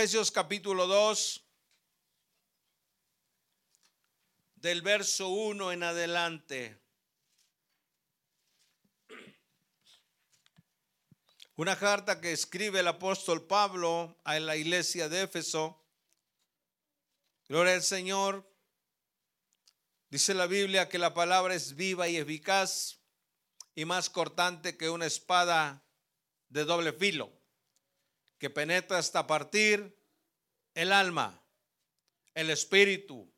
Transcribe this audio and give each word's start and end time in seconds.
Efesios 0.00 0.30
capítulo 0.30 0.86
2, 0.86 1.44
del 4.54 4.80
verso 4.80 5.28
1 5.28 5.72
en 5.72 5.82
adelante. 5.82 6.80
Una 11.54 11.78
carta 11.78 12.18
que 12.18 12.32
escribe 12.32 12.80
el 12.80 12.88
apóstol 12.88 13.46
Pablo 13.46 14.18
a 14.24 14.40
la 14.40 14.56
iglesia 14.56 15.10
de 15.10 15.24
Éfeso. 15.24 15.84
Gloria 17.46 17.74
al 17.74 17.82
Señor. 17.82 18.50
Dice 20.08 20.32
la 20.32 20.46
Biblia 20.46 20.88
que 20.88 20.96
la 20.96 21.12
palabra 21.12 21.54
es 21.54 21.76
viva 21.76 22.08
y 22.08 22.16
eficaz 22.16 23.02
y 23.74 23.84
más 23.84 24.08
cortante 24.08 24.78
que 24.78 24.88
una 24.88 25.04
espada 25.04 25.84
de 26.48 26.64
doble 26.64 26.94
filo, 26.94 27.39
que 28.40 28.48
penetra 28.48 28.96
hasta 28.98 29.26
partir 29.26 29.94
el 30.74 30.92
alma, 30.92 31.44
el 32.34 32.48
espíritu, 32.48 33.30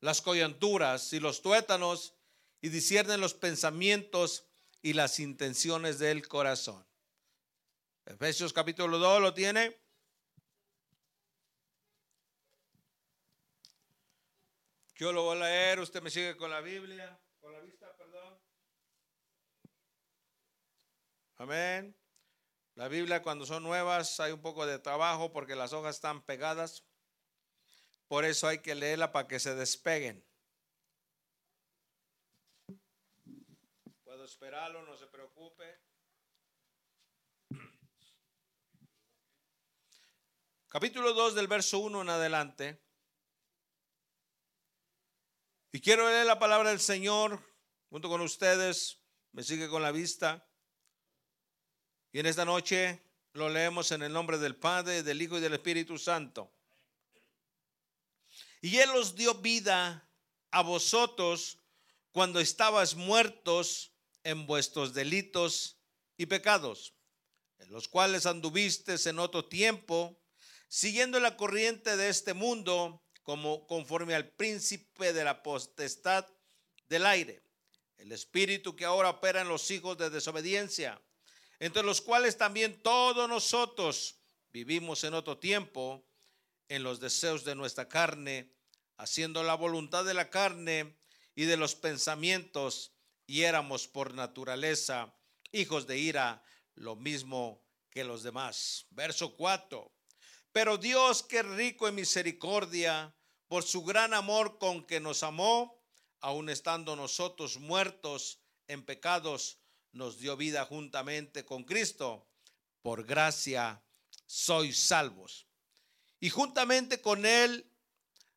las 0.00 0.20
coyunturas 0.20 1.12
y 1.12 1.20
los 1.20 1.40
tuétanos 1.40 2.16
y 2.60 2.68
disciernen 2.68 3.20
los 3.20 3.32
pensamientos 3.32 4.48
y 4.82 4.94
las 4.94 5.20
intenciones 5.20 6.00
del 6.00 6.26
corazón. 6.26 6.84
Efesios 8.06 8.52
capítulo 8.52 8.98
2 8.98 9.22
lo 9.22 9.34
tiene. 9.34 9.80
Yo 14.96 15.12
lo 15.12 15.22
voy 15.22 15.36
a 15.36 15.40
leer, 15.44 15.78
usted 15.78 16.02
me 16.02 16.10
sigue 16.10 16.36
con 16.36 16.50
la 16.50 16.60
Biblia, 16.60 17.20
con 17.40 17.52
la 17.52 17.60
vista, 17.60 17.96
perdón. 17.96 18.36
Amén. 21.36 22.03
La 22.76 22.88
Biblia 22.88 23.22
cuando 23.22 23.46
son 23.46 23.62
nuevas 23.62 24.18
hay 24.18 24.32
un 24.32 24.42
poco 24.42 24.66
de 24.66 24.80
trabajo 24.80 25.32
porque 25.32 25.54
las 25.54 25.72
hojas 25.72 25.94
están 25.94 26.22
pegadas. 26.22 26.84
Por 28.08 28.24
eso 28.24 28.48
hay 28.48 28.58
que 28.58 28.74
leerla 28.74 29.12
para 29.12 29.28
que 29.28 29.38
se 29.38 29.54
despeguen. 29.54 30.24
Puedo 34.02 34.24
esperarlo, 34.24 34.82
no 34.82 34.96
se 34.96 35.06
preocupe. 35.06 35.80
Capítulo 40.66 41.12
2 41.12 41.36
del 41.36 41.46
verso 41.46 41.78
1 41.78 42.02
en 42.02 42.08
adelante. 42.08 42.82
Y 45.70 45.80
quiero 45.80 46.08
leer 46.08 46.26
la 46.26 46.40
palabra 46.40 46.70
del 46.70 46.80
Señor 46.80 47.40
junto 47.88 48.08
con 48.08 48.20
ustedes. 48.20 49.00
Me 49.30 49.44
sigue 49.44 49.68
con 49.68 49.82
la 49.82 49.92
vista. 49.92 50.44
Y 52.14 52.20
en 52.20 52.26
esta 52.26 52.44
noche 52.44 53.00
lo 53.32 53.48
leemos 53.48 53.90
en 53.90 54.04
el 54.04 54.12
nombre 54.12 54.38
del 54.38 54.54
Padre, 54.54 55.02
del 55.02 55.20
Hijo 55.20 55.36
y 55.36 55.40
del 55.40 55.54
Espíritu 55.54 55.98
Santo. 55.98 56.48
Y 58.62 58.78
Él 58.78 58.90
os 58.90 59.16
dio 59.16 59.34
vida 59.34 60.08
a 60.52 60.62
vosotros 60.62 61.58
cuando 62.12 62.38
estabas 62.38 62.94
muertos 62.94 63.90
en 64.22 64.46
vuestros 64.46 64.94
delitos 64.94 65.76
y 66.16 66.26
pecados, 66.26 66.94
en 67.58 67.72
los 67.72 67.88
cuales 67.88 68.26
anduvistes 68.26 69.06
en 69.06 69.18
otro 69.18 69.46
tiempo, 69.46 70.16
siguiendo 70.68 71.18
la 71.18 71.36
corriente 71.36 71.96
de 71.96 72.10
este 72.10 72.32
mundo, 72.32 73.02
como 73.24 73.66
conforme 73.66 74.14
al 74.14 74.28
príncipe 74.28 75.12
de 75.12 75.24
la 75.24 75.42
potestad 75.42 76.28
del 76.88 77.06
aire, 77.06 77.42
el 77.98 78.12
espíritu 78.12 78.76
que 78.76 78.84
ahora 78.84 79.10
opera 79.10 79.40
en 79.40 79.48
los 79.48 79.68
hijos 79.72 79.98
de 79.98 80.10
desobediencia, 80.10 81.00
entre 81.60 81.82
los 81.82 82.00
cuales 82.00 82.36
también 82.36 82.82
todos 82.82 83.28
nosotros 83.28 84.16
vivimos 84.52 85.04
en 85.04 85.14
otro 85.14 85.38
tiempo 85.38 86.04
en 86.68 86.82
los 86.82 87.00
deseos 87.00 87.44
de 87.44 87.54
nuestra 87.54 87.88
carne, 87.88 88.52
haciendo 88.96 89.42
la 89.42 89.54
voluntad 89.54 90.04
de 90.04 90.14
la 90.14 90.30
carne 90.30 90.96
y 91.34 91.44
de 91.44 91.56
los 91.56 91.74
pensamientos, 91.74 92.92
y 93.26 93.42
éramos 93.42 93.88
por 93.88 94.14
naturaleza 94.14 95.14
hijos 95.52 95.86
de 95.86 95.98
ira, 95.98 96.42
lo 96.74 96.96
mismo 96.96 97.64
que 97.90 98.04
los 98.04 98.22
demás. 98.22 98.86
Verso 98.90 99.36
4. 99.36 99.90
Pero 100.52 100.78
Dios, 100.78 101.22
que 101.22 101.42
rico 101.42 101.88
en 101.88 101.94
misericordia, 101.94 103.14
por 103.48 103.62
su 103.62 103.84
gran 103.84 104.14
amor 104.14 104.58
con 104.58 104.84
que 104.84 105.00
nos 105.00 105.22
amó, 105.22 105.80
aun 106.20 106.48
estando 106.48 106.96
nosotros 106.96 107.58
muertos 107.58 108.40
en 108.66 108.84
pecados, 108.84 109.58
nos 109.94 110.18
dio 110.18 110.36
vida 110.36 110.66
juntamente 110.66 111.44
con 111.44 111.64
Cristo. 111.64 112.28
Por 112.82 113.06
gracia 113.06 113.82
sois 114.26 114.78
salvos. 114.78 115.46
Y 116.20 116.30
juntamente 116.30 117.00
con 117.00 117.24
Él 117.24 117.70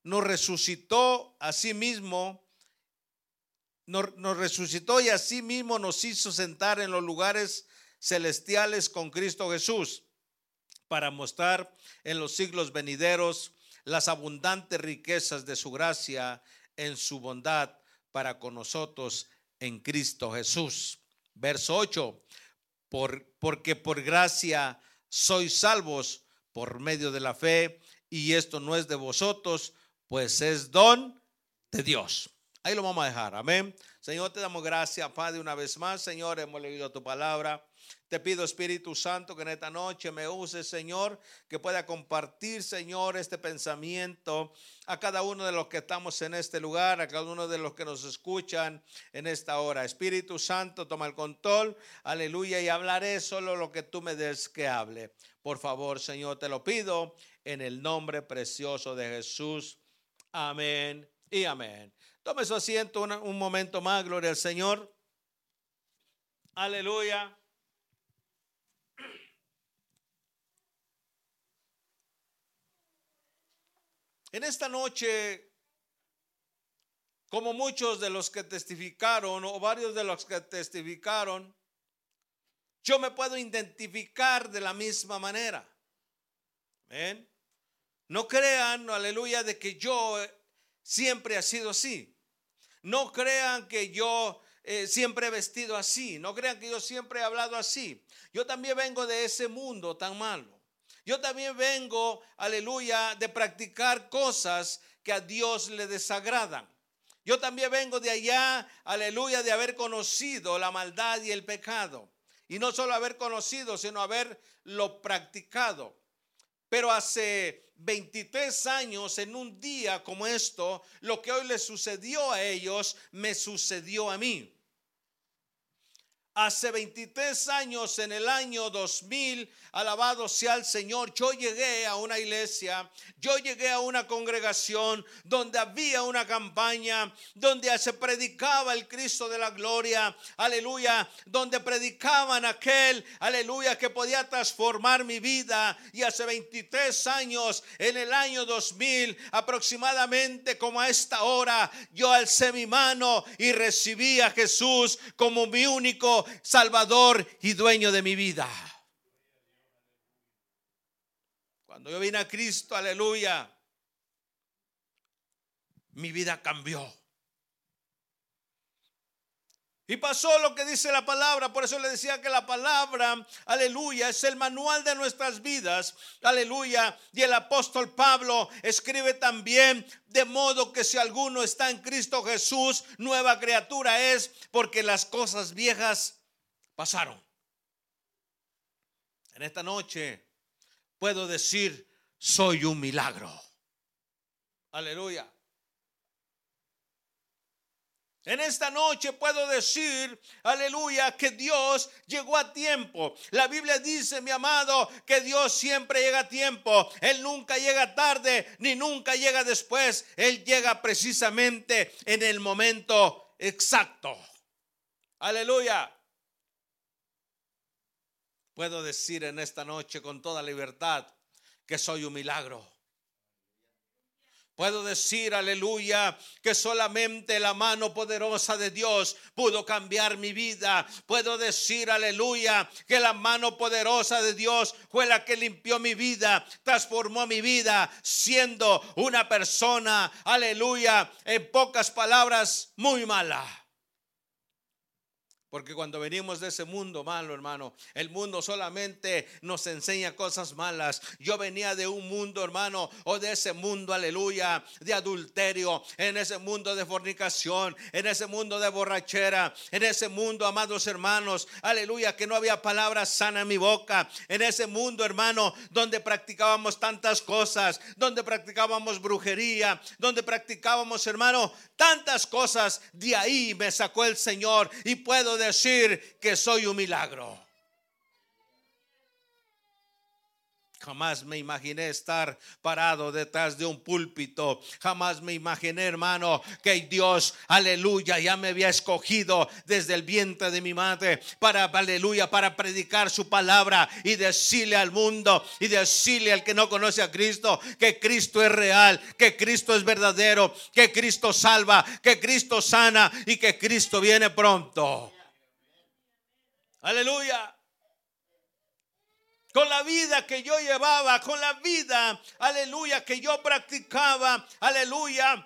nos 0.04 0.24
resucitó 0.24 1.36
a 1.40 1.52
sí 1.52 1.74
mismo, 1.74 2.48
nos, 3.86 4.38
resucitó 4.38 5.02
y 5.02 5.10
a 5.10 5.18
sí 5.18 5.42
mismo 5.42 5.80
nos 5.80 6.04
hizo 6.06 6.32
sentar 6.32 6.80
en 6.80 6.92
los 6.92 7.04
lugares 7.04 7.68
celestiales 8.00 8.90
con 8.90 9.10
Cristo 9.10 9.50
Jesús, 9.52 10.04
para 10.88 11.12
mostrar 11.12 11.76
en 12.04 12.20
los 12.20 12.36
siglos 12.36 12.72
venideros 12.72 13.54
las 13.84 14.08
abundantes 14.08 14.80
riquezas 14.80 15.46
de 15.46 15.56
su 15.56 15.72
gracia 15.72 16.42
en 16.78 16.96
su 16.96 17.20
bondad 17.20 17.78
para 18.12 18.40
con 18.40 18.54
nosotros 18.54 19.28
en 19.60 19.80
Cristo 19.80 20.32
Jesús. 20.32 21.02
Verso 21.40 21.76
8, 21.78 22.24
por, 22.90 23.26
porque 23.40 23.76
por 23.76 24.02
gracia 24.02 24.80
sois 25.08 25.58
salvos 25.58 26.26
por 26.52 26.80
medio 26.80 27.12
de 27.12 27.20
la 27.20 27.36
fe, 27.36 27.80
y 28.10 28.34
esto 28.34 28.60
no 28.60 28.76
es 28.76 28.88
de 28.88 28.96
vosotros, 28.96 29.74
pues 30.08 30.42
es 30.42 30.72
don 30.72 31.22
de 31.72 31.84
Dios. 31.84 32.30
Ahí 32.64 32.76
lo 32.76 32.82
vamos 32.82 33.04
a 33.04 33.08
dejar, 33.08 33.36
amén. 33.36 33.76
Señor, 34.00 34.32
te 34.32 34.40
damos 34.40 34.64
gracias, 34.64 35.10
Padre, 35.12 35.40
una 35.40 35.54
vez 35.54 35.78
más. 35.78 36.02
Señor, 36.02 36.40
hemos 36.40 36.62
leído 36.62 36.92
tu 36.92 37.04
palabra. 37.04 37.66
Te 38.08 38.20
pido, 38.20 38.44
Espíritu 38.44 38.96
Santo, 38.96 39.36
que 39.36 39.42
en 39.42 39.50
esta 39.50 39.70
noche 39.70 40.12
me 40.12 40.28
uses, 40.28 40.68
Señor, 40.68 41.20
que 41.48 41.60
pueda 41.60 41.86
compartir, 41.86 42.64
Señor, 42.64 43.18
este 43.18 43.38
pensamiento 43.38 44.54
a 44.86 45.00
cada 45.00 45.22
uno 45.22 45.46
de 45.46 45.52
los 45.52 45.68
que 45.68 45.78
estamos 45.78 46.22
en 46.22 46.34
este 46.34 46.60
lugar, 46.60 47.02
a 47.02 47.08
cada 47.08 47.30
uno 47.30 47.48
de 47.48 47.58
los 47.58 47.74
que 47.74 47.86
nos 47.86 48.04
escuchan 48.06 48.84
en 49.12 49.28
esta 49.28 49.60
hora. 49.60 49.84
Espíritu 49.84 50.40
Santo, 50.40 50.88
toma 50.88 51.06
el 51.06 51.16
control, 51.16 51.76
aleluya, 52.04 52.62
y 52.62 52.70
hablaré 52.70 53.20
solo 53.20 53.56
lo 53.56 53.72
que 53.72 53.84
tú 53.84 54.02
me 54.02 54.16
des 54.16 54.48
que 54.48 54.68
hable. 54.68 55.14
Por 55.42 55.60
favor, 55.60 56.00
Señor, 56.00 56.40
te 56.40 56.50
lo 56.50 56.64
pido 56.64 57.16
en 57.44 57.62
el 57.62 57.82
nombre 57.82 58.22
precioso 58.22 58.96
de 58.96 59.08
Jesús. 59.08 59.80
Amén 60.32 61.10
y 61.30 61.46
amén. 61.46 61.94
Tome 62.24 62.44
su 62.44 62.56
asiento 62.56 63.02
un, 63.04 63.38
momento 63.38 63.80
más, 63.80 64.04
gloria 64.04 64.32
al 64.32 64.36
Señor. 64.36 64.94
Aleluya. 66.56 67.38
En 74.32 74.44
esta 74.44 74.68
noche, 74.68 75.54
como 77.30 77.54
muchos 77.54 78.00
de 78.00 78.10
los 78.10 78.30
que 78.30 78.44
testificaron 78.44 79.46
o 79.46 79.60
varios 79.60 79.96
de 79.96 80.04
los 80.04 80.26
que 80.26 80.42
testificaron, 80.42 81.56
yo 82.84 83.00
me 83.00 83.12
puedo 83.12 83.38
identificar 83.38 84.50
de 84.50 84.62
la 84.62 84.74
misma 84.74 85.20
manera. 85.20 85.68
No 88.08 88.28
crean, 88.28 88.90
aleluya, 88.90 89.44
de 89.44 89.58
que 89.58 89.76
yo 89.76 90.18
siempre 90.84 91.38
he 91.38 91.42
sido 91.42 91.70
así. 91.70 92.18
No 92.82 93.12
crean 93.12 93.68
que 93.68 93.92
yo 93.92 94.42
eh, 94.64 94.88
siempre 94.88 95.28
he 95.28 95.30
vestido 95.30 95.76
así. 95.76 96.20
No 96.20 96.34
crean 96.34 96.60
que 96.60 96.70
yo 96.70 96.80
siempre 96.80 97.20
he 97.20 97.24
hablado 97.24 97.56
así. 97.56 98.06
Yo 98.32 98.46
también 98.46 98.78
vengo 98.78 99.06
de 99.06 99.26
ese 99.26 99.48
mundo 99.48 99.98
tan 99.98 100.18
malo. 100.18 100.57
Yo 101.08 101.22
también 101.22 101.56
vengo, 101.56 102.22
aleluya, 102.36 103.16
de 103.16 103.30
practicar 103.30 104.10
cosas 104.10 104.82
que 105.04 105.14
a 105.14 105.22
Dios 105.22 105.70
le 105.70 105.88
desagradan. 105.88 106.70
Yo 107.24 107.40
también 107.40 107.72
vengo 107.72 108.02
de 108.02 108.10
allá, 108.10 108.70
aleluya, 108.84 109.42
de 109.42 109.54
haber 109.54 109.74
conocido 109.78 110.60
la 110.60 110.70
maldad 110.70 111.22
y 111.22 111.32
el 111.32 111.46
pecado. 111.46 112.12
Y 112.50 112.60
no 112.60 112.74
solo 112.74 112.94
haber 112.94 113.16
conocido, 113.16 113.78
sino 113.78 114.02
haberlo 114.02 115.02
practicado. 115.02 115.98
Pero 116.68 116.92
hace 116.92 117.72
23 117.76 118.68
años, 118.68 119.18
en 119.18 119.34
un 119.34 119.62
día 119.62 120.04
como 120.04 120.28
esto, 120.28 120.84
lo 121.00 121.22
que 121.22 121.32
hoy 121.32 121.48
le 121.48 121.58
sucedió 121.58 122.34
a 122.34 122.44
ellos, 122.44 122.98
me 123.12 123.34
sucedió 123.34 124.12
a 124.12 124.18
mí. 124.18 124.57
Hace 126.40 126.70
23 126.70 127.50
años, 127.50 127.98
en 127.98 128.12
el 128.12 128.30
año 128.30 128.70
2000, 128.70 129.52
alabado 129.72 130.30
sea 130.30 130.54
el 130.54 130.66
Señor, 130.66 131.12
yo 131.16 131.32
llegué 131.32 131.88
a 131.88 131.96
una 131.96 132.20
iglesia, 132.20 132.88
yo 133.20 133.36
llegué 133.40 133.72
a 133.72 133.80
una 133.80 134.06
congregación 134.06 135.04
donde 135.24 135.58
había 135.58 136.04
una 136.04 136.28
campaña, 136.28 137.12
donde 137.34 137.76
se 137.80 137.94
predicaba 137.94 138.76
el 138.76 138.88
Cristo 138.88 139.28
de 139.28 139.40
la 139.40 139.50
gloria, 139.50 140.16
aleluya, 140.38 141.10
donde 141.26 141.60
predicaban 141.60 142.46
aquel, 142.46 143.04
aleluya, 143.20 143.76
que 143.76 143.90
podía 143.90 144.30
transformar 144.30 145.04
mi 145.04 145.20
vida. 145.20 145.76
Y 145.92 146.04
hace 146.04 146.24
23 146.24 147.08
años, 147.08 147.64
en 147.80 147.98
el 147.98 148.14
año 148.14 148.46
2000, 148.46 149.18
aproximadamente 149.32 150.56
como 150.60 150.80
a 150.80 150.88
esta 150.88 151.24
hora, 151.24 151.72
yo 151.94 152.12
alcé 152.14 152.54
mi 152.54 152.68
mano 152.68 153.26
y 153.40 153.54
recibí 153.54 154.22
a 154.22 154.30
Jesús 154.30 155.00
como 155.16 155.48
mi 155.48 155.66
único 155.66 156.27
Salvador 156.42 157.28
y 157.42 157.54
dueño 157.54 157.92
de 157.92 158.02
mi 158.02 158.16
vida. 158.16 158.48
Cuando 161.66 161.92
yo 161.92 162.00
vine 162.00 162.18
a 162.18 162.28
Cristo, 162.28 162.76
aleluya, 162.76 163.52
mi 165.92 166.12
vida 166.12 166.42
cambió. 166.42 166.92
Y 169.90 169.96
pasó 169.96 170.38
lo 170.40 170.54
que 170.54 170.66
dice 170.66 170.92
la 170.92 171.06
palabra, 171.06 171.54
por 171.54 171.64
eso 171.64 171.80
le 171.80 171.90
decía 171.90 172.22
que 172.22 172.28
la 172.28 172.46
palabra, 172.46 173.26
aleluya, 173.46 174.10
es 174.10 174.22
el 174.26 174.36
manual 174.36 174.84
de 174.84 174.96
nuestras 174.96 175.42
vidas, 175.42 175.96
aleluya. 176.24 177.00
Y 177.14 177.22
el 177.22 177.34
apóstol 177.34 177.96
Pablo 177.96 178.50
escribe 178.64 179.14
también, 179.14 179.88
de 180.08 180.26
modo 180.26 180.74
que 180.74 180.84
si 180.84 180.98
alguno 180.98 181.42
está 181.42 181.70
en 181.70 181.78
Cristo 181.78 182.22
Jesús, 182.26 182.84
nueva 182.98 183.40
criatura 183.40 184.12
es, 184.12 184.30
porque 184.52 184.84
las 184.84 185.06
cosas 185.06 185.54
viejas 185.54 186.17
pasaron. 186.78 187.20
En 189.34 189.42
esta 189.42 189.64
noche 189.64 190.24
puedo 191.00 191.28
decir, 191.28 191.90
soy 192.20 192.66
un 192.66 192.80
milagro. 192.80 193.30
Aleluya. 194.72 195.28
En 198.26 198.42
esta 198.42 198.70
noche 198.70 199.14
puedo 199.14 199.48
decir, 199.48 200.22
aleluya, 200.44 201.18
que 201.18 201.32
Dios 201.32 201.90
llegó 202.06 202.38
a 202.38 202.54
tiempo. 202.54 203.16
La 203.32 203.48
Biblia 203.48 203.80
dice, 203.80 204.22
mi 204.22 204.30
amado, 204.30 204.88
que 205.06 205.22
Dios 205.22 205.54
siempre 205.54 206.02
llega 206.02 206.20
a 206.20 206.30
tiempo. 206.30 206.92
Él 207.02 207.24
nunca 207.24 207.58
llega 207.58 207.96
tarde, 207.96 208.56
ni 208.60 208.76
nunca 208.76 209.16
llega 209.16 209.44
después. 209.44 210.06
Él 210.16 210.44
llega 210.44 210.80
precisamente 210.82 211.96
en 212.06 212.22
el 212.22 212.40
momento 212.40 213.34
exacto. 213.40 214.16
Aleluya. 215.20 215.97
Puedo 218.58 218.82
decir 218.82 219.24
en 219.24 219.38
esta 219.38 219.64
noche 219.64 220.02
con 220.02 220.20
toda 220.20 220.42
libertad 220.42 221.06
que 221.68 221.78
soy 221.78 222.06
un 222.06 222.14
milagro. 222.14 222.68
Puedo 224.56 224.84
decir, 224.84 225.36
aleluya, 225.36 226.18
que 226.42 226.56
solamente 226.56 227.40
la 227.40 227.54
mano 227.54 227.94
poderosa 227.94 228.58
de 228.58 228.72
Dios 228.72 229.16
pudo 229.36 229.64
cambiar 229.64 230.18
mi 230.18 230.34
vida. 230.34 230.88
Puedo 231.06 231.38
decir, 231.38 231.92
aleluya, 231.92 232.68
que 232.88 233.00
la 233.00 233.14
mano 233.14 233.60
poderosa 233.60 234.24
de 234.24 234.34
Dios 234.34 234.74
fue 234.90 235.06
la 235.06 235.24
que 235.24 235.38
limpió 235.38 235.78
mi 235.78 235.94
vida, 235.94 236.44
transformó 236.64 237.28
mi 237.28 237.42
vida, 237.42 237.92
siendo 238.02 238.82
una 238.96 239.30
persona, 239.30 240.12
aleluya, 240.24 241.12
en 241.26 241.52
pocas 241.52 241.92
palabras, 241.92 242.74
muy 242.76 243.06
mala. 243.06 243.67
Porque 245.50 245.74
cuando 245.74 246.02
venimos 246.02 246.42
de 246.42 246.50
ese 246.50 246.66
mundo 246.66 247.06
malo, 247.06 247.34
hermano, 247.34 247.74
el 247.94 248.10
mundo 248.10 248.42
solamente 248.42 249.30
nos 249.42 249.66
enseña 249.68 250.14
cosas 250.14 250.54
malas. 250.56 251.02
Yo 251.20 251.38
venía 251.38 251.74
de 251.74 251.88
un 251.88 252.10
mundo, 252.10 252.44
hermano, 252.44 252.90
o 253.06 253.18
de 253.18 253.32
ese 253.32 253.54
mundo, 253.54 253.94
aleluya, 253.94 254.62
de 254.82 254.94
adulterio, 254.94 255.82
en 255.98 256.18
ese 256.18 256.38
mundo 256.38 256.76
de 256.76 256.86
fornicación, 256.86 257.78
en 257.94 258.08
ese 258.08 258.28
mundo 258.28 258.60
de 258.60 258.68
borrachera, 258.68 259.54
en 259.72 259.84
ese 259.84 260.10
mundo, 260.10 260.46
amados 260.46 260.86
hermanos, 260.86 261.48
aleluya, 261.62 262.18
que 262.18 262.28
no 262.28 262.36
había 262.36 262.62
palabra 262.62 263.06
sana 263.06 263.42
en 263.42 263.48
mi 263.48 263.58
boca. 263.58 264.10
En 264.28 264.42
ese 264.42 264.68
mundo, 264.68 265.06
hermano, 265.06 265.54
donde 265.70 266.02
practicábamos 266.02 266.78
tantas 266.78 267.22
cosas, 267.22 267.80
donde 267.96 268.22
practicábamos 268.22 269.02
brujería, 269.02 269.82
donde 269.98 270.24
practicábamos, 270.24 271.08
hermano, 271.08 271.54
tantas 271.78 272.28
cosas. 272.28 272.82
De 272.92 273.16
ahí 273.16 273.56
me 273.56 273.72
sacó 273.72 274.04
el 274.04 274.18
Señor 274.18 274.70
y 274.84 274.96
puedo 274.96 275.37
decir 275.38 276.18
que 276.20 276.36
soy 276.36 276.66
un 276.66 276.76
milagro. 276.76 277.48
Jamás 280.88 281.26
me 281.26 281.38
imaginé 281.38 281.90
estar 281.90 282.40
parado 282.62 283.12
detrás 283.12 283.58
de 283.58 283.66
un 283.66 283.78
púlpito. 283.78 284.62
Jamás 284.80 285.22
me 285.22 285.34
imaginé, 285.34 285.84
hermano, 285.84 286.42
que 286.64 286.76
Dios, 286.90 287.34
aleluya, 287.50 288.20
ya 288.20 288.38
me 288.38 288.48
había 288.48 288.70
escogido 288.70 289.50
desde 289.66 289.96
el 289.96 290.04
vientre 290.04 290.50
de 290.50 290.62
mi 290.62 290.74
madre 290.74 291.20
para, 291.40 291.66
aleluya, 291.66 292.30
para 292.30 292.56
predicar 292.56 293.10
su 293.10 293.28
palabra 293.28 293.90
y 294.06 294.16
decirle 294.16 294.78
al 294.78 294.92
mundo 294.92 295.46
y 295.60 295.68
decirle 295.68 296.32
al 296.32 296.46
que 296.46 296.54
no 296.54 296.70
conoce 296.70 297.02
a 297.02 297.12
Cristo 297.12 297.60
que 297.78 298.00
Cristo 298.00 298.42
es 298.42 298.52
real, 298.54 299.02
que 299.18 299.36
Cristo 299.36 299.76
es 299.76 299.84
verdadero, 299.84 300.56
que 300.74 300.94
Cristo 300.94 301.34
salva, 301.34 301.84
que 302.02 302.18
Cristo 302.18 302.62
sana 302.62 303.12
y 303.26 303.36
que 303.36 303.58
Cristo 303.58 304.00
viene 304.00 304.30
pronto. 304.30 305.17
Aleluya. 306.88 307.54
Con 309.54 309.68
la 309.68 309.84
vida 309.84 310.26
que 310.26 310.42
yo 310.42 310.58
llevaba, 310.58 311.20
con 311.20 311.38
la 311.42 311.52
vida, 311.56 312.18
aleluya, 312.40 313.04
que 313.04 313.20
yo 313.20 313.44
practicaba, 313.44 314.48
aleluya. 314.62 315.46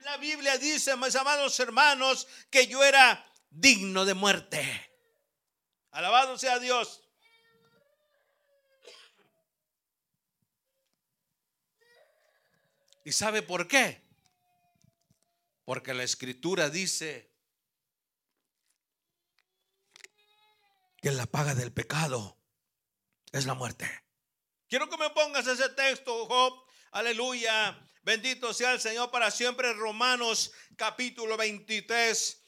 La 0.00 0.18
Biblia 0.18 0.58
dice, 0.58 0.94
mis 0.96 1.16
amados 1.16 1.58
hermanos, 1.60 2.28
que 2.50 2.66
yo 2.66 2.84
era 2.84 3.26
digno 3.48 4.04
de 4.04 4.12
muerte. 4.12 4.90
Alabado 5.92 6.36
sea 6.36 6.58
Dios. 6.58 7.02
¿Y 13.02 13.12
sabe 13.12 13.40
por 13.40 13.66
qué? 13.66 14.02
Porque 15.64 15.94
la 15.94 16.02
escritura 16.02 16.68
dice 16.68 17.34
que 21.06 21.12
la 21.12 21.26
paga 21.26 21.54
del 21.54 21.72
pecado 21.72 22.36
es 23.30 23.46
la 23.46 23.54
muerte. 23.54 23.88
Quiero 24.66 24.90
que 24.90 24.96
me 24.96 25.08
pongas 25.10 25.46
ese 25.46 25.68
texto, 25.68 26.26
Job. 26.26 26.64
Aleluya. 26.90 27.80
Bendito 28.02 28.52
sea 28.52 28.72
el 28.72 28.80
Señor 28.80 29.12
para 29.12 29.30
siempre. 29.30 29.72
Romanos 29.74 30.50
capítulo 30.74 31.36
23. 31.36 32.42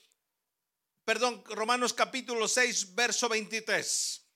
Perdón, 1.04 1.44
Romanos 1.46 1.92
capítulo 1.92 2.48
6, 2.48 2.96
verso 2.96 3.28
23. 3.28 4.28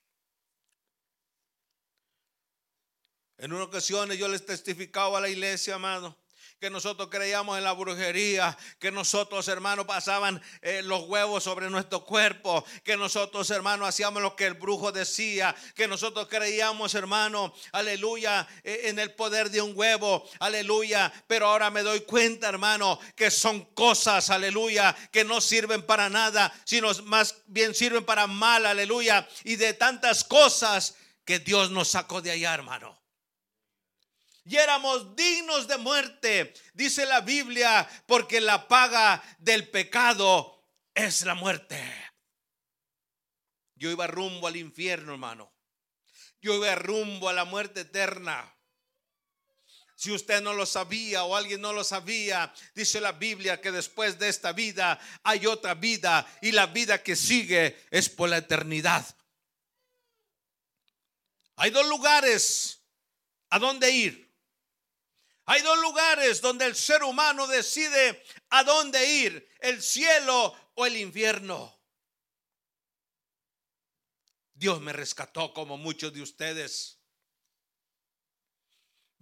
En 3.39 3.51
una 3.51 3.65
ocasión 3.65 4.09
yo 4.13 4.29
les 4.29 4.45
testificaba 4.45 5.17
a 5.17 5.21
la 5.21 5.27
iglesia, 5.27 5.75
amado 5.75 6.22
que 6.63 6.69
nosotros 6.69 7.09
creíamos 7.11 7.57
en 7.57 7.65
la 7.65 7.73
brujería, 7.73 8.57
que 8.79 8.89
nosotros 8.89 9.49
hermanos 9.49 9.85
pasaban 9.85 10.41
eh, 10.61 10.81
los 10.81 11.09
huevos 11.09 11.43
sobre 11.43 11.69
nuestro 11.69 12.05
cuerpo, 12.05 12.63
que 12.85 12.95
nosotros 12.95 13.49
hermanos 13.49 13.89
hacíamos 13.89 14.21
lo 14.21 14.37
que 14.37 14.45
el 14.45 14.53
brujo 14.53 14.93
decía, 14.93 15.53
que 15.75 15.89
nosotros 15.89 16.29
creíamos 16.29 16.95
hermano, 16.95 17.53
aleluya, 17.73 18.47
eh, 18.63 18.83
en 18.85 18.97
el 18.97 19.11
poder 19.11 19.49
de 19.49 19.61
un 19.61 19.73
huevo, 19.75 20.23
aleluya, 20.39 21.11
pero 21.27 21.47
ahora 21.47 21.69
me 21.69 21.83
doy 21.83 21.99
cuenta 22.05 22.47
hermano 22.47 22.97
que 23.17 23.29
son 23.29 23.65
cosas, 23.73 24.29
aleluya, 24.29 24.95
que 25.11 25.25
no 25.25 25.41
sirven 25.41 25.85
para 25.85 26.09
nada, 26.09 26.53
sino 26.63 26.93
más 27.03 27.41
bien 27.45 27.75
sirven 27.75 28.05
para 28.05 28.25
mal, 28.25 28.65
aleluya, 28.65 29.27
y 29.43 29.57
de 29.57 29.73
tantas 29.73 30.23
cosas 30.23 30.95
que 31.25 31.39
Dios 31.39 31.71
nos 31.71 31.89
sacó 31.89 32.21
de 32.21 32.31
allá 32.31 32.53
hermano 32.53 33.02
y 34.45 34.57
éramos 34.57 35.15
dignos 35.15 35.67
de 35.67 35.77
muerte, 35.77 36.53
dice 36.73 37.05
la 37.05 37.21
Biblia, 37.21 37.87
porque 38.05 38.41
la 38.41 38.67
paga 38.67 39.23
del 39.39 39.69
pecado 39.69 40.61
es 40.93 41.23
la 41.23 41.33
muerte. 41.33 41.81
Yo 43.75 43.89
iba 43.89 44.07
rumbo 44.07 44.47
al 44.47 44.57
infierno, 44.57 45.13
hermano. 45.13 45.53
Yo 46.41 46.55
iba 46.55 46.75
rumbo 46.75 47.29
a 47.29 47.33
la 47.33 47.45
muerte 47.45 47.81
eterna. 47.81 48.53
Si 49.95 50.11
usted 50.11 50.41
no 50.41 50.53
lo 50.53 50.65
sabía 50.65 51.23
o 51.23 51.35
alguien 51.35 51.61
no 51.61 51.71
lo 51.71 51.85
sabía, 51.85 52.53
dice 52.75 52.99
la 52.99 53.13
Biblia 53.13 53.61
que 53.61 53.71
después 53.71 54.19
de 54.19 54.27
esta 54.27 54.51
vida 54.51 54.99
hay 55.23 55.45
otra 55.45 55.75
vida 55.75 56.27
y 56.41 56.51
la 56.51 56.65
vida 56.65 57.01
que 57.01 57.15
sigue 57.15 57.77
es 57.89 58.09
por 58.09 58.27
la 58.27 58.37
eternidad. 58.37 59.05
Hay 61.55 61.69
dos 61.71 61.87
lugares 61.87 62.81
a 63.49 63.59
dónde 63.59 63.91
ir. 63.91 64.22
Hay 65.45 65.61
dos 65.61 65.79
lugares 65.79 66.41
donde 66.41 66.65
el 66.65 66.75
ser 66.75 67.03
humano 67.03 67.47
decide 67.47 68.23
a 68.49 68.63
dónde 68.63 69.05
ir, 69.05 69.49
el 69.59 69.81
cielo 69.81 70.55
o 70.75 70.85
el 70.85 70.97
infierno. 70.97 71.79
Dios 74.53 74.79
me 74.79 74.93
rescató 74.93 75.53
como 75.53 75.77
muchos 75.77 76.13
de 76.13 76.21
ustedes. 76.21 77.02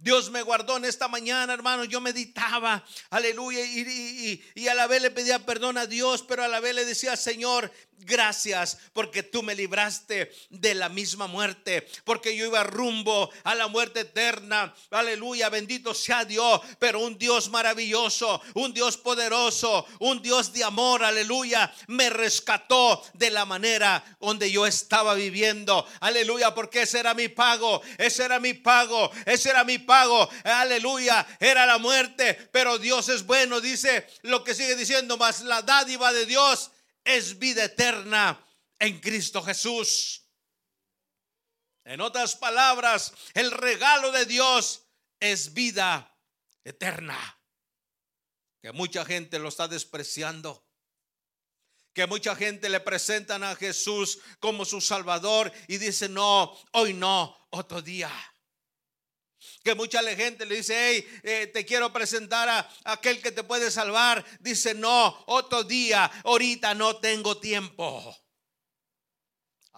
Dios 0.02 0.30
me 0.30 0.42
guardó 0.42 0.78
en 0.78 0.84
esta 0.84 1.06
mañana, 1.06 1.54
hermano. 1.54 1.84
Yo 1.84 2.00
meditaba, 2.00 2.84
aleluya, 3.10 3.64
y, 3.64 4.68
a 4.68 4.74
la 4.74 4.88
vez 4.88 5.00
le 5.00 5.12
pedía 5.12 5.46
perdón 5.46 5.78
a 5.78 5.86
Dios, 5.86 6.24
pero 6.26 6.42
a 6.42 6.48
la 6.48 6.58
vez 6.58 6.74
le 6.74 6.84
decía, 6.84 7.16
Señor, 7.16 7.70
gracias 7.98 8.78
porque 8.94 9.22
tú 9.22 9.44
me 9.44 9.54
libraste 9.54 10.32
de 10.50 10.74
la 10.74 10.88
misma 10.88 11.28
muerte, 11.28 11.86
porque 12.04 12.36
yo 12.36 12.46
iba 12.46 12.64
rumbo 12.64 13.30
a 13.44 13.54
la 13.54 13.68
muerte 13.68 14.00
eterna. 14.00 14.74
Aleluya, 14.90 15.48
bendito 15.50 15.94
sea 15.94 16.24
Dios, 16.24 16.60
pero 16.80 16.98
un 16.98 17.16
Dios 17.16 17.48
maravilloso, 17.48 18.42
un 18.54 18.74
Dios 18.74 18.96
poderoso, 18.96 19.86
un 20.00 20.20
Dios 20.20 20.52
de 20.52 20.64
amor, 20.64 21.04
aleluya, 21.04 21.72
me 21.86 22.10
rescató 22.10 23.04
de 23.14 23.30
la 23.30 23.44
manera 23.44 24.02
donde 24.20 24.50
yo 24.50 24.66
estaba 24.66 25.14
viviendo. 25.14 25.86
Aleluya, 26.00 26.52
porque 26.54 26.82
ese 26.82 26.98
era 26.98 27.14
mi 27.14 27.28
pago, 27.28 27.82
ese 27.98 28.24
era 28.24 28.40
mi 28.40 28.54
pago, 28.54 29.12
ese 29.26 29.50
era 29.50 29.62
mi 29.62 29.78
pago 29.78 29.91
pago, 29.92 30.26
aleluya, 30.44 31.26
era 31.38 31.66
la 31.66 31.76
muerte, 31.76 32.48
pero 32.50 32.78
Dios 32.78 33.10
es 33.10 33.26
bueno, 33.26 33.60
dice 33.60 34.06
lo 34.22 34.42
que 34.42 34.54
sigue 34.54 34.74
diciendo, 34.74 35.18
más 35.18 35.42
la 35.42 35.60
dádiva 35.60 36.14
de 36.14 36.24
Dios 36.24 36.70
es 37.04 37.38
vida 37.38 37.64
eterna 37.64 38.42
en 38.78 38.98
Cristo 39.00 39.42
Jesús. 39.42 40.22
En 41.84 42.00
otras 42.00 42.36
palabras, 42.36 43.12
el 43.34 43.50
regalo 43.50 44.12
de 44.12 44.24
Dios 44.24 44.86
es 45.20 45.52
vida 45.52 46.18
eterna. 46.64 47.18
Que 48.62 48.72
mucha 48.72 49.04
gente 49.04 49.38
lo 49.38 49.50
está 49.50 49.68
despreciando. 49.68 50.66
Que 51.92 52.06
mucha 52.06 52.34
gente 52.34 52.70
le 52.70 52.80
presentan 52.80 53.44
a 53.44 53.56
Jesús 53.56 54.20
como 54.40 54.64
su 54.64 54.80
Salvador 54.80 55.52
y 55.68 55.76
dice, 55.76 56.08
no, 56.08 56.58
hoy 56.72 56.94
no, 56.94 57.36
otro 57.50 57.82
día. 57.82 58.10
Que 59.64 59.74
mucha 59.74 60.02
gente 60.16 60.44
le 60.44 60.56
dice, 60.56 60.74
hey, 60.76 61.20
eh, 61.22 61.46
te 61.46 61.64
quiero 61.64 61.92
presentar 61.92 62.48
a 62.48 62.68
aquel 62.84 63.22
que 63.22 63.32
te 63.32 63.44
puede 63.44 63.70
salvar. 63.70 64.24
Dice, 64.40 64.74
no, 64.74 65.24
otro 65.26 65.62
día, 65.64 66.10
ahorita 66.24 66.74
no 66.74 66.96
tengo 66.96 67.38
tiempo. 67.38 68.16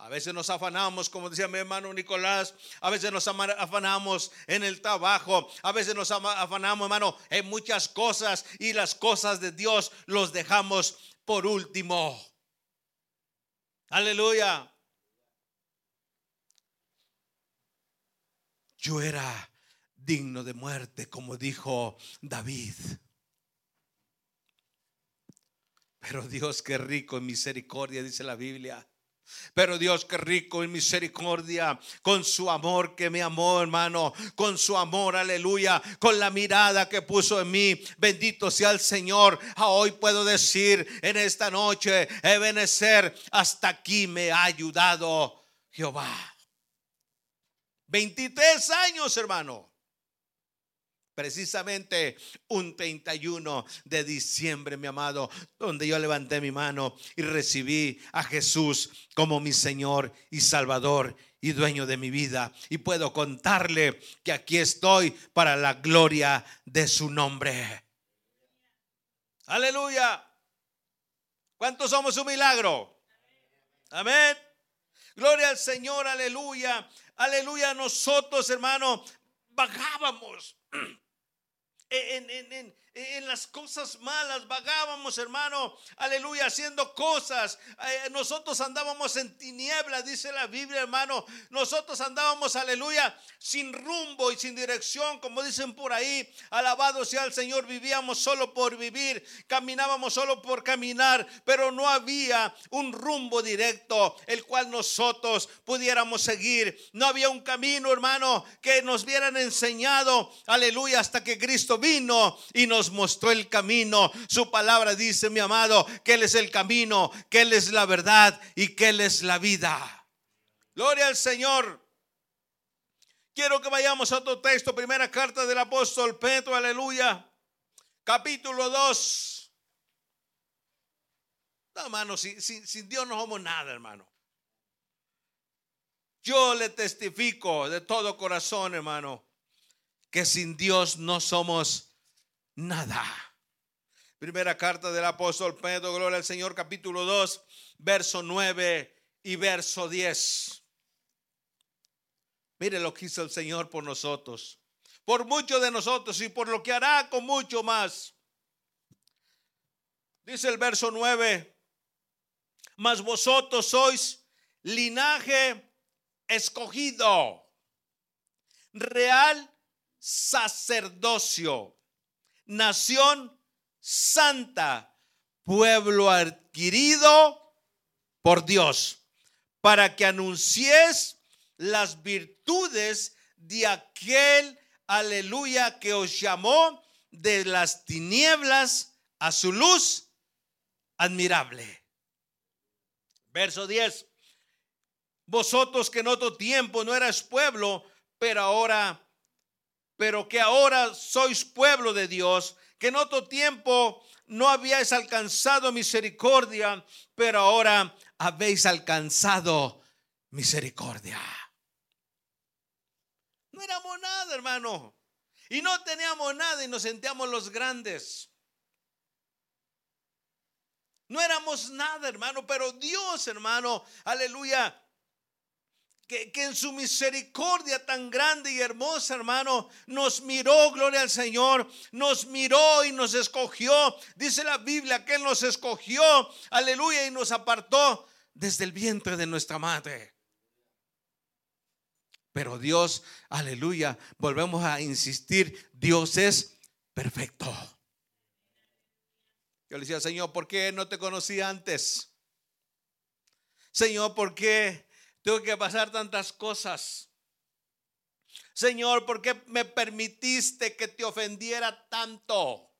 A 0.04 0.08
veces 0.10 0.34
nos 0.34 0.50
afanamos, 0.50 1.08
como 1.08 1.30
decía 1.30 1.48
mi 1.48 1.58
hermano 1.58 1.90
Nicolás, 1.94 2.54
a 2.82 2.90
veces 2.90 3.10
nos 3.10 3.26
afanamos 3.26 4.32
en 4.46 4.62
el 4.62 4.82
trabajo, 4.82 5.48
a 5.62 5.72
veces 5.72 5.94
nos 5.94 6.10
afanamos, 6.10 6.84
hermano, 6.84 7.16
en 7.30 7.46
muchas 7.46 7.88
cosas 7.88 8.44
y 8.58 8.74
las 8.74 8.94
cosas 8.94 9.40
de 9.40 9.50
Dios 9.50 9.92
los 10.04 10.34
dejamos 10.34 11.14
por 11.24 11.46
último. 11.46 12.20
Aleluya. 13.88 14.70
Yo 18.76 19.00
era 19.00 19.50
digno 20.04 20.44
de 20.44 20.54
muerte, 20.54 21.08
como 21.08 21.36
dijo 21.36 21.96
David. 22.20 22.74
Pero 26.00 26.28
Dios 26.28 26.62
que 26.62 26.76
rico 26.76 27.16
en 27.16 27.26
misericordia, 27.26 28.02
dice 28.02 28.24
la 28.24 28.36
Biblia. 28.36 28.86
Pero 29.54 29.78
Dios 29.78 30.04
que 30.04 30.18
rico 30.18 30.62
en 30.62 30.70
misericordia, 30.70 31.80
con 32.02 32.24
su 32.24 32.50
amor 32.50 32.94
que 32.94 33.08
me 33.08 33.22
amó, 33.22 33.62
hermano, 33.62 34.12
con 34.34 34.58
su 34.58 34.76
amor, 34.76 35.16
aleluya, 35.16 35.82
con 35.98 36.18
la 36.18 36.28
mirada 36.30 36.88
que 36.90 37.00
puso 37.00 37.40
en 37.40 37.50
mí. 37.50 37.82
Bendito 37.96 38.50
sea 38.50 38.70
el 38.70 38.80
Señor. 38.80 39.38
A 39.56 39.68
hoy 39.68 39.92
puedo 39.92 40.26
decir 40.26 40.86
en 41.00 41.16
esta 41.16 41.50
noche, 41.50 42.06
Ebenecer, 42.22 43.14
hasta 43.30 43.68
aquí 43.68 44.06
me 44.06 44.30
ha 44.30 44.44
ayudado 44.44 45.48
Jehová. 45.70 46.34
23 47.86 48.70
años, 48.70 49.16
hermano. 49.16 49.73
Precisamente 51.14 52.16
un 52.48 52.76
31 52.76 53.64
de 53.84 54.04
diciembre, 54.04 54.76
mi 54.76 54.88
amado, 54.88 55.30
donde 55.58 55.86
yo 55.86 55.98
levanté 55.98 56.40
mi 56.40 56.50
mano 56.50 56.96
y 57.14 57.22
recibí 57.22 58.00
a 58.12 58.24
Jesús 58.24 58.90
como 59.14 59.38
mi 59.38 59.52
Señor 59.52 60.12
y 60.30 60.40
Salvador 60.40 61.16
y 61.40 61.52
dueño 61.52 61.86
de 61.86 61.96
mi 61.96 62.10
vida. 62.10 62.52
Y 62.68 62.78
puedo 62.78 63.12
contarle 63.12 64.00
que 64.24 64.32
aquí 64.32 64.58
estoy 64.58 65.10
para 65.10 65.56
la 65.56 65.74
gloria 65.74 66.44
de 66.64 66.88
su 66.88 67.10
nombre. 67.10 67.84
Aleluya. 69.46 70.26
¿Cuántos 71.56 71.90
somos 71.90 72.16
un 72.16 72.26
milagro? 72.26 72.98
Amén. 73.90 74.36
Gloria 75.14 75.50
al 75.50 75.58
Señor, 75.58 76.08
aleluya. 76.08 76.88
Aleluya. 77.16 77.74
Nosotros, 77.74 78.50
hermano, 78.50 79.04
bajábamos 79.50 80.56
en, 81.90 82.30
en, 82.30 82.52
en, 82.52 82.74
en 82.94 83.26
las 83.26 83.48
cosas 83.48 83.98
malas, 84.00 84.46
vagábamos, 84.46 85.18
hermano, 85.18 85.76
aleluya, 85.96 86.46
haciendo 86.46 86.94
cosas. 86.94 87.58
Eh, 87.88 88.10
nosotros 88.10 88.60
andábamos 88.60 89.16
en 89.16 89.36
tinieblas, 89.36 90.04
dice 90.04 90.30
la 90.30 90.46
Biblia, 90.46 90.82
hermano. 90.82 91.26
Nosotros 91.50 92.00
andábamos, 92.00 92.54
aleluya, 92.54 93.18
sin 93.36 93.72
rumbo 93.72 94.30
y 94.30 94.36
sin 94.36 94.54
dirección, 94.54 95.18
como 95.18 95.42
dicen 95.42 95.74
por 95.74 95.92
ahí. 95.92 96.32
Alabado 96.50 97.04
sea 97.04 97.24
el 97.24 97.32
Señor, 97.32 97.66
vivíamos 97.66 98.20
solo 98.20 98.54
por 98.54 98.76
vivir, 98.76 99.26
caminábamos 99.48 100.14
solo 100.14 100.40
por 100.40 100.62
caminar, 100.62 101.26
pero 101.44 101.72
no 101.72 101.88
había 101.88 102.54
un 102.70 102.92
rumbo 102.92 103.42
directo 103.42 104.16
el 104.28 104.44
cual 104.44 104.70
nosotros 104.70 105.48
pudiéramos 105.64 106.22
seguir. 106.22 106.78
No 106.92 107.06
había 107.06 107.28
un 107.28 107.40
camino, 107.40 107.90
hermano, 107.90 108.44
que 108.60 108.82
nos 108.82 109.02
hubieran 109.02 109.36
enseñado, 109.36 110.32
aleluya, 110.46 111.00
hasta 111.00 111.24
que 111.24 111.38
Cristo 111.38 111.76
vino 111.76 112.38
y 112.52 112.68
nos 112.68 112.83
mostró 112.90 113.30
el 113.30 113.48
camino. 113.48 114.10
Su 114.28 114.50
palabra 114.50 114.94
dice, 114.94 115.30
mi 115.30 115.40
amado, 115.40 115.86
que 116.04 116.14
Él 116.14 116.22
es 116.22 116.34
el 116.34 116.50
camino, 116.50 117.10
que 117.28 117.42
Él 117.42 117.52
es 117.52 117.70
la 117.72 117.86
verdad 117.86 118.40
y 118.54 118.74
que 118.74 118.90
Él 118.90 119.00
es 119.00 119.22
la 119.22 119.38
vida. 119.38 120.06
Gloria 120.74 121.06
al 121.06 121.16
Señor. 121.16 121.80
Quiero 123.34 123.60
que 123.60 123.68
vayamos 123.68 124.12
a 124.12 124.18
otro 124.18 124.40
texto, 124.40 124.74
primera 124.74 125.10
carta 125.10 125.44
del 125.44 125.58
apóstol 125.58 126.18
Pedro, 126.18 126.54
aleluya, 126.54 127.28
capítulo 128.04 128.70
2. 128.70 129.52
No, 131.74 131.82
hermano, 131.82 132.16
sin, 132.16 132.40
sin 132.40 132.88
Dios 132.88 133.06
no 133.08 133.18
somos 133.18 133.40
nada, 133.40 133.72
hermano. 133.72 134.08
Yo 136.22 136.54
le 136.54 136.70
testifico 136.70 137.68
de 137.68 137.80
todo 137.80 138.16
corazón, 138.16 138.74
hermano, 138.74 139.26
que 140.10 140.24
sin 140.24 140.56
Dios 140.56 140.96
no 140.96 141.20
somos 141.20 141.93
nada. 142.56 143.04
Primera 144.18 144.56
carta 144.56 144.90
del 144.92 145.04
apóstol 145.04 145.56
Pedro, 145.56 145.92
gloria 145.94 146.16
al 146.16 146.24
Señor, 146.24 146.54
capítulo 146.54 147.04
2, 147.04 147.44
verso 147.78 148.22
9 148.22 148.94
y 149.22 149.36
verso 149.36 149.88
10. 149.88 150.62
Mire 152.58 152.80
lo 152.80 152.94
que 152.94 153.06
hizo 153.06 153.22
el 153.22 153.30
Señor 153.30 153.68
por 153.68 153.84
nosotros, 153.84 154.60
por 155.04 155.26
muchos 155.26 155.60
de 155.60 155.70
nosotros 155.70 156.20
y 156.20 156.28
por 156.28 156.48
lo 156.48 156.62
que 156.62 156.72
hará 156.72 157.10
con 157.10 157.26
mucho 157.26 157.62
más. 157.62 158.14
Dice 160.24 160.48
el 160.48 160.56
verso 160.56 160.90
9, 160.90 161.58
mas 162.76 163.02
vosotros 163.02 163.66
sois 163.66 164.26
linaje 164.62 165.70
escogido, 166.28 167.46
real 168.72 169.54
sacerdocio 169.98 171.76
nación 172.46 173.38
santa, 173.80 174.98
pueblo 175.44 176.10
adquirido 176.10 177.54
por 178.22 178.44
Dios, 178.44 178.98
para 179.60 179.96
que 179.96 180.06
anuncies 180.06 181.18
las 181.56 182.02
virtudes 182.02 183.16
de 183.36 183.66
aquel, 183.66 184.58
aleluya, 184.86 185.78
que 185.78 185.92
os 185.92 186.18
llamó 186.20 186.82
de 187.10 187.44
las 187.44 187.84
tinieblas 187.84 188.94
a 189.18 189.30
su 189.32 189.52
luz 189.52 190.10
admirable. 190.96 191.84
Verso 193.28 193.66
10. 193.66 194.06
Vosotros 195.26 195.90
que 195.90 196.00
en 196.00 196.08
otro 196.08 196.36
tiempo 196.36 196.84
no 196.84 196.94
eras 196.94 197.22
pueblo, 197.22 197.84
pero 198.18 198.42
ahora 198.42 199.03
pero 200.04 200.28
que 200.28 200.38
ahora 200.38 200.92
sois 200.92 201.46
pueblo 201.46 201.94
de 201.94 202.06
Dios, 202.06 202.56
que 202.76 202.88
en 202.88 202.96
otro 202.96 203.26
tiempo 203.26 204.04
no 204.26 204.50
habíais 204.50 204.92
alcanzado 204.92 205.72
misericordia, 205.72 206.84
pero 207.14 207.40
ahora 207.40 207.96
habéis 208.18 208.66
alcanzado 208.66 209.80
misericordia. 210.28 211.18
No 213.52 213.62
éramos 213.62 213.98
nada, 213.98 214.34
hermano. 214.34 214.94
Y 215.48 215.62
no 215.62 215.82
teníamos 215.84 216.34
nada 216.34 216.62
y 216.62 216.68
nos 216.68 216.82
sentíamos 216.82 217.26
los 217.30 217.48
grandes. 217.48 218.30
No 221.08 221.18
éramos 221.18 221.70
nada, 221.70 222.10
hermano, 222.10 222.46
pero 222.46 222.72
Dios, 222.72 223.26
hermano, 223.26 223.82
aleluya, 224.04 224.83
que, 226.06 226.30
en 226.34 226.54
su 226.54 226.72
misericordia 226.72 227.84
tan 227.84 228.10
grande 228.10 228.52
y 228.52 228.60
hermosa, 228.60 229.14
hermano, 229.14 229.68
nos 229.86 230.22
miró, 230.22 230.72
gloria 230.72 231.00
al 231.00 231.10
Señor, 231.10 231.68
nos 231.92 232.26
miró 232.26 232.84
y 232.84 232.92
nos 232.92 233.14
escogió. 233.14 233.72
Dice 234.16 234.44
la 234.44 234.58
Biblia 234.58 235.04
que 235.04 235.14
Él 235.14 235.22
nos 235.22 235.42
escogió, 235.42 236.02
aleluya, 236.50 237.06
y 237.06 237.10
nos 237.10 237.32
apartó 237.32 238.08
desde 238.34 238.64
el 238.64 238.72
vientre 238.72 239.16
de 239.16 239.26
nuestra 239.26 239.58
madre. 239.58 240.14
Pero 242.32 242.58
Dios, 242.58 243.04
aleluya, 243.28 243.96
volvemos 244.18 244.64
a 244.64 244.80
insistir, 244.80 245.70
Dios 245.72 246.16
es 246.16 246.58
perfecto. 246.92 247.46
Yo 249.70 249.78
le 249.78 249.80
decía, 249.80 250.00
Señor, 250.00 250.32
¿por 250.32 250.46
qué 250.46 250.72
no 250.72 250.88
te 250.88 250.98
conocí 250.98 251.40
antes? 251.40 252.12
Señor, 253.70 254.14
¿por 254.14 254.34
qué 254.34 254.86
tengo 255.24 255.42
que 255.42 255.56
pasar 255.56 255.90
tantas 255.90 256.34
cosas? 256.34 257.08
Señor, 258.52 259.06
¿por 259.06 259.22
qué 259.22 259.42
me 259.46 259.64
permitiste 259.64 260.76
que 260.76 260.86
te 260.86 261.02
ofendiera 261.02 261.88
tanto? 261.88 262.70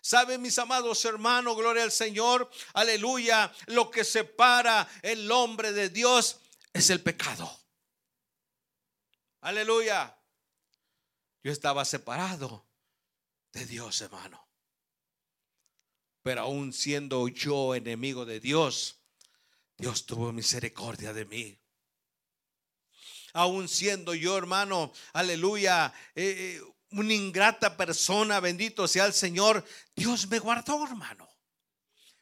¿Saben 0.00 0.42
mis 0.42 0.58
amados 0.58 1.04
hermanos? 1.04 1.56
Gloria 1.56 1.84
al 1.84 1.92
Señor. 1.92 2.50
Aleluya. 2.72 3.54
Lo 3.66 3.88
que 3.88 4.02
separa 4.02 4.88
el 5.00 5.30
hombre 5.30 5.72
de 5.72 5.90
Dios 5.90 6.40
es 6.72 6.90
el 6.90 7.00
pecado. 7.00 7.48
Aleluya. 9.42 10.18
Yo 11.44 11.52
estaba 11.52 11.84
separado 11.84 12.66
de 13.52 13.64
Dios, 13.64 14.00
hermano. 14.00 14.44
Pero 16.22 16.40
aún 16.40 16.72
siendo 16.72 17.28
yo 17.28 17.76
enemigo 17.76 18.24
de 18.24 18.40
Dios, 18.40 19.03
Dios 19.76 20.06
tuvo 20.06 20.32
misericordia 20.32 21.12
de 21.12 21.24
mí. 21.24 21.58
Aún 23.32 23.68
siendo 23.68 24.14
yo, 24.14 24.38
hermano, 24.38 24.92
aleluya, 25.12 25.92
eh, 26.14 26.58
eh, 26.60 26.74
una 26.90 27.12
ingrata 27.12 27.76
persona, 27.76 28.38
bendito 28.38 28.86
sea 28.86 29.06
el 29.06 29.12
Señor, 29.12 29.64
Dios 29.96 30.28
me 30.28 30.38
guardó, 30.38 30.84
hermano 30.84 31.23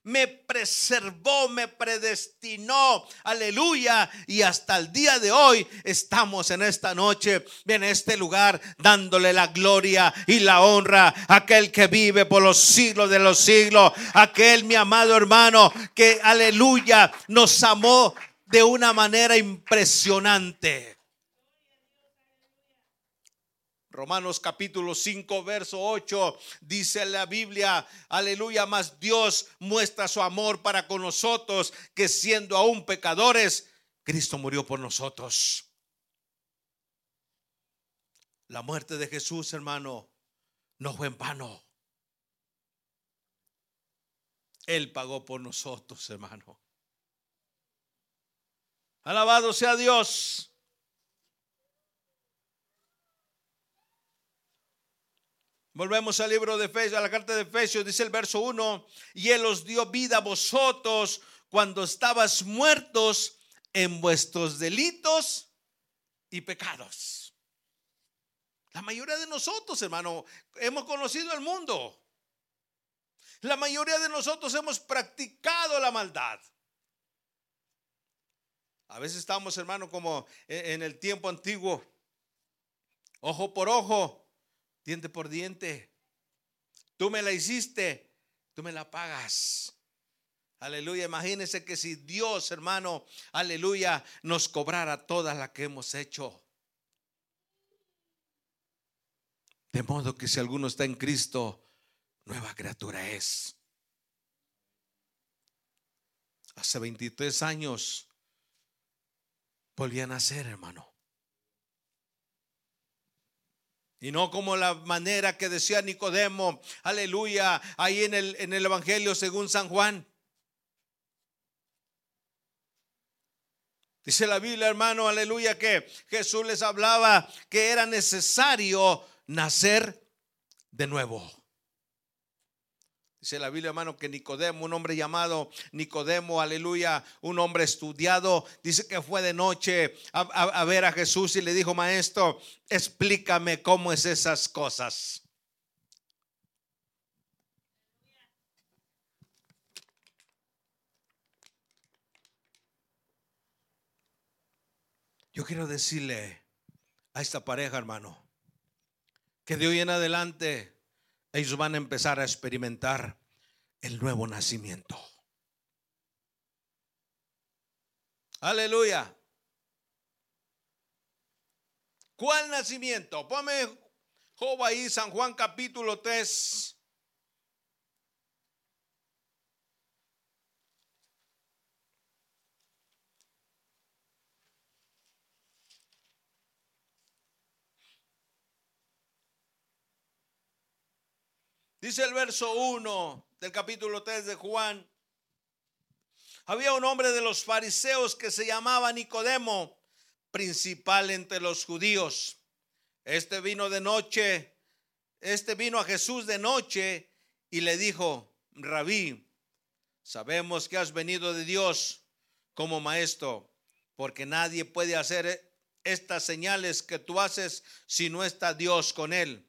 me 0.05 0.27
preservó, 0.27 1.49
me 1.49 1.69
predestinó. 1.69 3.05
Aleluya. 3.25 4.11
Y 4.27 4.43
hasta 4.43 4.77
el 4.79 4.93
día 4.93 5.19
de 5.19 5.31
hoy 5.31 5.67
estamos 5.85 6.51
en 6.51 6.63
esta 6.63 6.95
noche, 6.95 7.45
en 7.67 7.85
este 7.85 8.17
lugar, 8.17 8.61
dándole 8.79 9.33
la 9.33 9.49
gloria 9.49 10.13
y 10.27 10.41
la 10.41 10.61
honra 10.61 11.15
a 11.29 11.37
aquel 11.37 11.71
que 11.71 11.87
vive 11.87 12.27
por 12.27 12.43
los 12.43 12.59
siglos 12.59 13.11
de 13.11 13.19
los 13.19 13.39
siglos. 13.39 13.93
Aquel, 14.15 14.65
mi 14.65 14.75
amado 14.75 15.17
hermano, 15.17 15.73
que, 15.95 16.21
aleluya, 16.23 17.13
nos 17.29 17.63
amó 17.63 18.15
de 18.47 18.63
una 18.63 18.93
manera 18.93 19.37
impresionante. 19.37 21.02
Romanos 23.93 24.41
capítulo 24.41 24.95
5, 24.95 25.45
verso 25.45 25.79
8, 25.79 26.39
dice 26.63 27.05
la 27.05 27.27
Biblia, 27.27 27.87
aleluya, 28.09 28.65
más 28.65 28.99
Dios 28.99 29.49
muestra 29.59 30.09
su 30.09 30.23
amor 30.23 30.63
para 30.63 30.89
con 30.89 31.03
nosotros, 31.03 31.75
que 31.95 32.09
siendo 32.09 32.57
aún 32.57 32.87
pecadores, 32.87 33.69
Cristo 34.03 34.39
murió 34.39 34.65
por 34.65 34.81
nosotros. 34.81 35.67
La 38.49 38.63
muerte 38.63 38.97
de 38.97 39.09
Jesús, 39.09 39.53
hermano, 39.53 40.09
no 40.79 40.95
fue 40.95 41.09
en 41.09 41.19
vano. 41.19 41.63
Él 44.65 44.91
pagó 44.91 45.27
por 45.27 45.43
nosotros, 45.43 46.09
hermano. 46.09 46.59
Alabado 49.03 49.53
sea 49.53 49.77
Dios. 49.77 50.52
Volvemos 55.75 56.21
al 56.21 56.29
libro 56.29 56.59
de 56.59 56.67
Efesios, 56.67 56.99
a 56.99 57.01
la 57.01 57.11
carta 57.11 57.35
de 57.35 57.43
Efesios, 57.43 57.85
dice 57.85 58.03
el 58.03 58.11
verso 58.11 58.41
1, 58.41 58.87
y 59.15 59.31
Él 59.31 59.47
os 59.47 59.65
dio 59.65 59.87
vida 59.87 60.19
a 60.19 60.21
vosotros 60.21 61.23
cuando 61.49 61.83
estabas 61.83 62.43
muertos 62.43 63.39
en 63.73 64.01
vuestros 64.03 64.59
delitos 64.59 65.51
y 66.29 66.43
pecados. 66.43 67.35
La 68.73 68.83
mayoría 68.83 69.17
de 69.17 69.27
nosotros, 69.27 69.81
hermano, 69.81 70.27
hemos 70.57 70.85
conocido 70.85 71.33
el 71.33 71.41
mundo. 71.41 72.03
La 73.41 73.57
mayoría 73.57 73.99
de 73.99 74.11
nosotros 74.11 74.55
hemos 74.55 74.79
practicado 74.79 75.81
la 75.81 75.91
maldad. 75.91 76.39
A 78.89 78.99
veces 78.99 79.19
estamos, 79.19 79.57
hermano, 79.57 79.89
como 79.89 80.27
en 80.49 80.83
el 80.83 80.99
tiempo 80.99 81.31
antiguo, 81.31 81.83
ojo 83.21 83.55
por 83.55 83.71
ojo, 83.71 84.22
diente 84.85 85.09
por 85.09 85.29
diente. 85.29 85.93
Tú 86.97 87.11
me 87.11 87.23
la 87.23 87.33
hiciste, 87.33 88.15
tú 88.55 88.63
me 88.63 88.73
la 88.73 88.91
pagas. 88.91 89.75
Aleluya. 90.61 91.07
Imagínense 91.07 91.65
que 91.65 91.77
si 91.77 91.97
Dios, 91.97 92.53
hermano, 92.53 93.05
aleluya, 93.33 94.05
nos 94.23 94.49
cobrara 94.49 95.07
toda 95.07 95.35
la 95.35 95.53
que 95.53 95.65
hemos 95.65 95.95
hecho. 95.95 96.41
De 99.73 99.83
modo 99.83 100.17
que 100.17 100.29
si 100.29 100.39
alguno 100.39 100.69
está 100.69 100.85
en 100.85 100.95
Cristo, 100.95 101.69
nueva 102.27 102.55
criatura 102.55 103.11
es. 103.11 103.57
Hace 106.55 106.79
23 106.79 107.43
años 107.43 108.09
volví 109.75 110.01
a 110.01 110.07
nacer, 110.07 110.47
hermano. 110.47 110.92
Y 114.03 114.11
no 114.11 114.33
como 114.33 114.57
la 114.57 114.75
manera 114.75 115.39
que 115.39 115.49
decía 115.49 115.81
Nicodemo, 115.81 116.61
aleluya, 116.83 117.63
ahí 117.77 118.03
en 118.03 118.15
el, 118.15 118.35
en 118.41 118.53
el 118.53 118.65
Evangelio 118.65 119.15
según 119.15 119.49
San 119.49 119.69
Juan. 119.69 120.05
Dice 124.05 124.27
la 124.27 124.41
Biblia, 124.41 124.67
hermano, 124.67 125.07
aleluya, 125.07 125.57
que 125.57 125.89
Jesús 126.09 126.45
les 126.45 126.63
hablaba 126.63 127.33
que 127.49 127.69
era 127.69 127.87
necesario 127.87 129.07
nacer 129.29 130.05
de 130.73 130.89
nuevo. 130.89 131.42
Dice 133.23 133.39
la 133.39 133.51
Biblia, 133.51 133.69
hermano, 133.69 133.97
que 133.97 134.09
Nicodemo, 134.09 134.65
un 134.65 134.73
hombre 134.73 134.97
llamado 134.97 135.49
Nicodemo, 135.71 136.41
aleluya, 136.41 137.05
un 137.21 137.39
hombre 137.39 137.63
estudiado, 137.63 138.45
dice 138.65 138.89
que 138.89 139.01
fue 139.01 139.23
de 139.23 139.33
noche 139.33 139.95
a, 140.13 140.65
ver 140.65 140.85
a 140.85 140.91
Jesús 140.91 141.37
y 141.37 141.41
le 141.41 141.55
dijo, 141.55 141.73
maestro, 141.73 142.41
explícame 142.69 143.63
cómo 143.63 143.93
es 143.93 144.07
esas 144.07 144.49
cosas. 144.49 145.23
Yo 155.33 155.45
quiero 155.45 155.69
decirle 155.69 156.43
a 157.15 157.23
esta 157.23 157.45
pareja, 157.45 157.79
hermano, 157.79 158.21
que 159.45 159.57
de 159.57 159.69
hoy 159.69 159.79
en 159.79 159.91
adelante 159.91 160.82
ellos 161.33 161.57
van 161.57 161.75
a 161.75 161.79
empezar 161.79 162.21
a 162.21 162.25
experimentar 162.25 163.19
el 163.81 163.99
nuevo 163.99 164.27
nacimiento. 164.27 165.01
Aleluya. 168.41 169.17
¿Cuál 172.17 172.51
nacimiento? 172.51 173.27
Ponme 173.27 173.53
Job 174.35 174.63
ahí, 174.63 174.91
San 174.91 175.11
Juan 175.11 175.35
capítulo 175.35 176.01
3. 176.01 176.82
Dice 191.83 192.05
el 192.05 192.15
verso 192.15 192.53
1 192.53 193.27
del 193.41 193.51
capítulo 193.51 194.05
3 194.05 194.27
de 194.27 194.35
Juan. 194.37 194.89
Había 196.45 196.75
un 196.75 196.85
hombre 196.85 197.11
de 197.11 197.21
los 197.21 197.43
fariseos 197.43 198.15
que 198.15 198.31
se 198.31 198.47
llamaba 198.47 198.93
Nicodemo, 198.93 199.77
principal 200.31 201.11
entre 201.11 201.41
los 201.41 201.65
judíos. 201.65 202.37
Este 203.05 203.41
vino 203.41 203.69
de 203.69 203.81
noche, 203.81 204.55
este 205.21 205.57
vino 205.57 205.81
a 205.81 205.85
Jesús 205.85 206.25
de 206.25 206.39
noche 206.39 207.11
y 207.51 207.63
le 207.63 207.77
dijo, 207.77 208.33
rabí, 208.53 209.29
sabemos 210.05 210.69
que 210.69 210.77
has 210.77 210.93
venido 210.93 211.35
de 211.35 211.45
Dios 211.45 212.05
como 212.55 212.79
maestro, 212.79 213.53
porque 213.97 214.25
nadie 214.25 214.65
puede 214.65 214.95
hacer 214.95 215.53
estas 215.83 216.23
señales 216.23 216.81
que 216.81 217.01
tú 217.01 217.19
haces 217.19 217.65
si 217.87 218.09
no 218.09 218.23
está 218.23 218.55
Dios 218.55 218.93
con 218.93 219.13
él. 219.13 219.49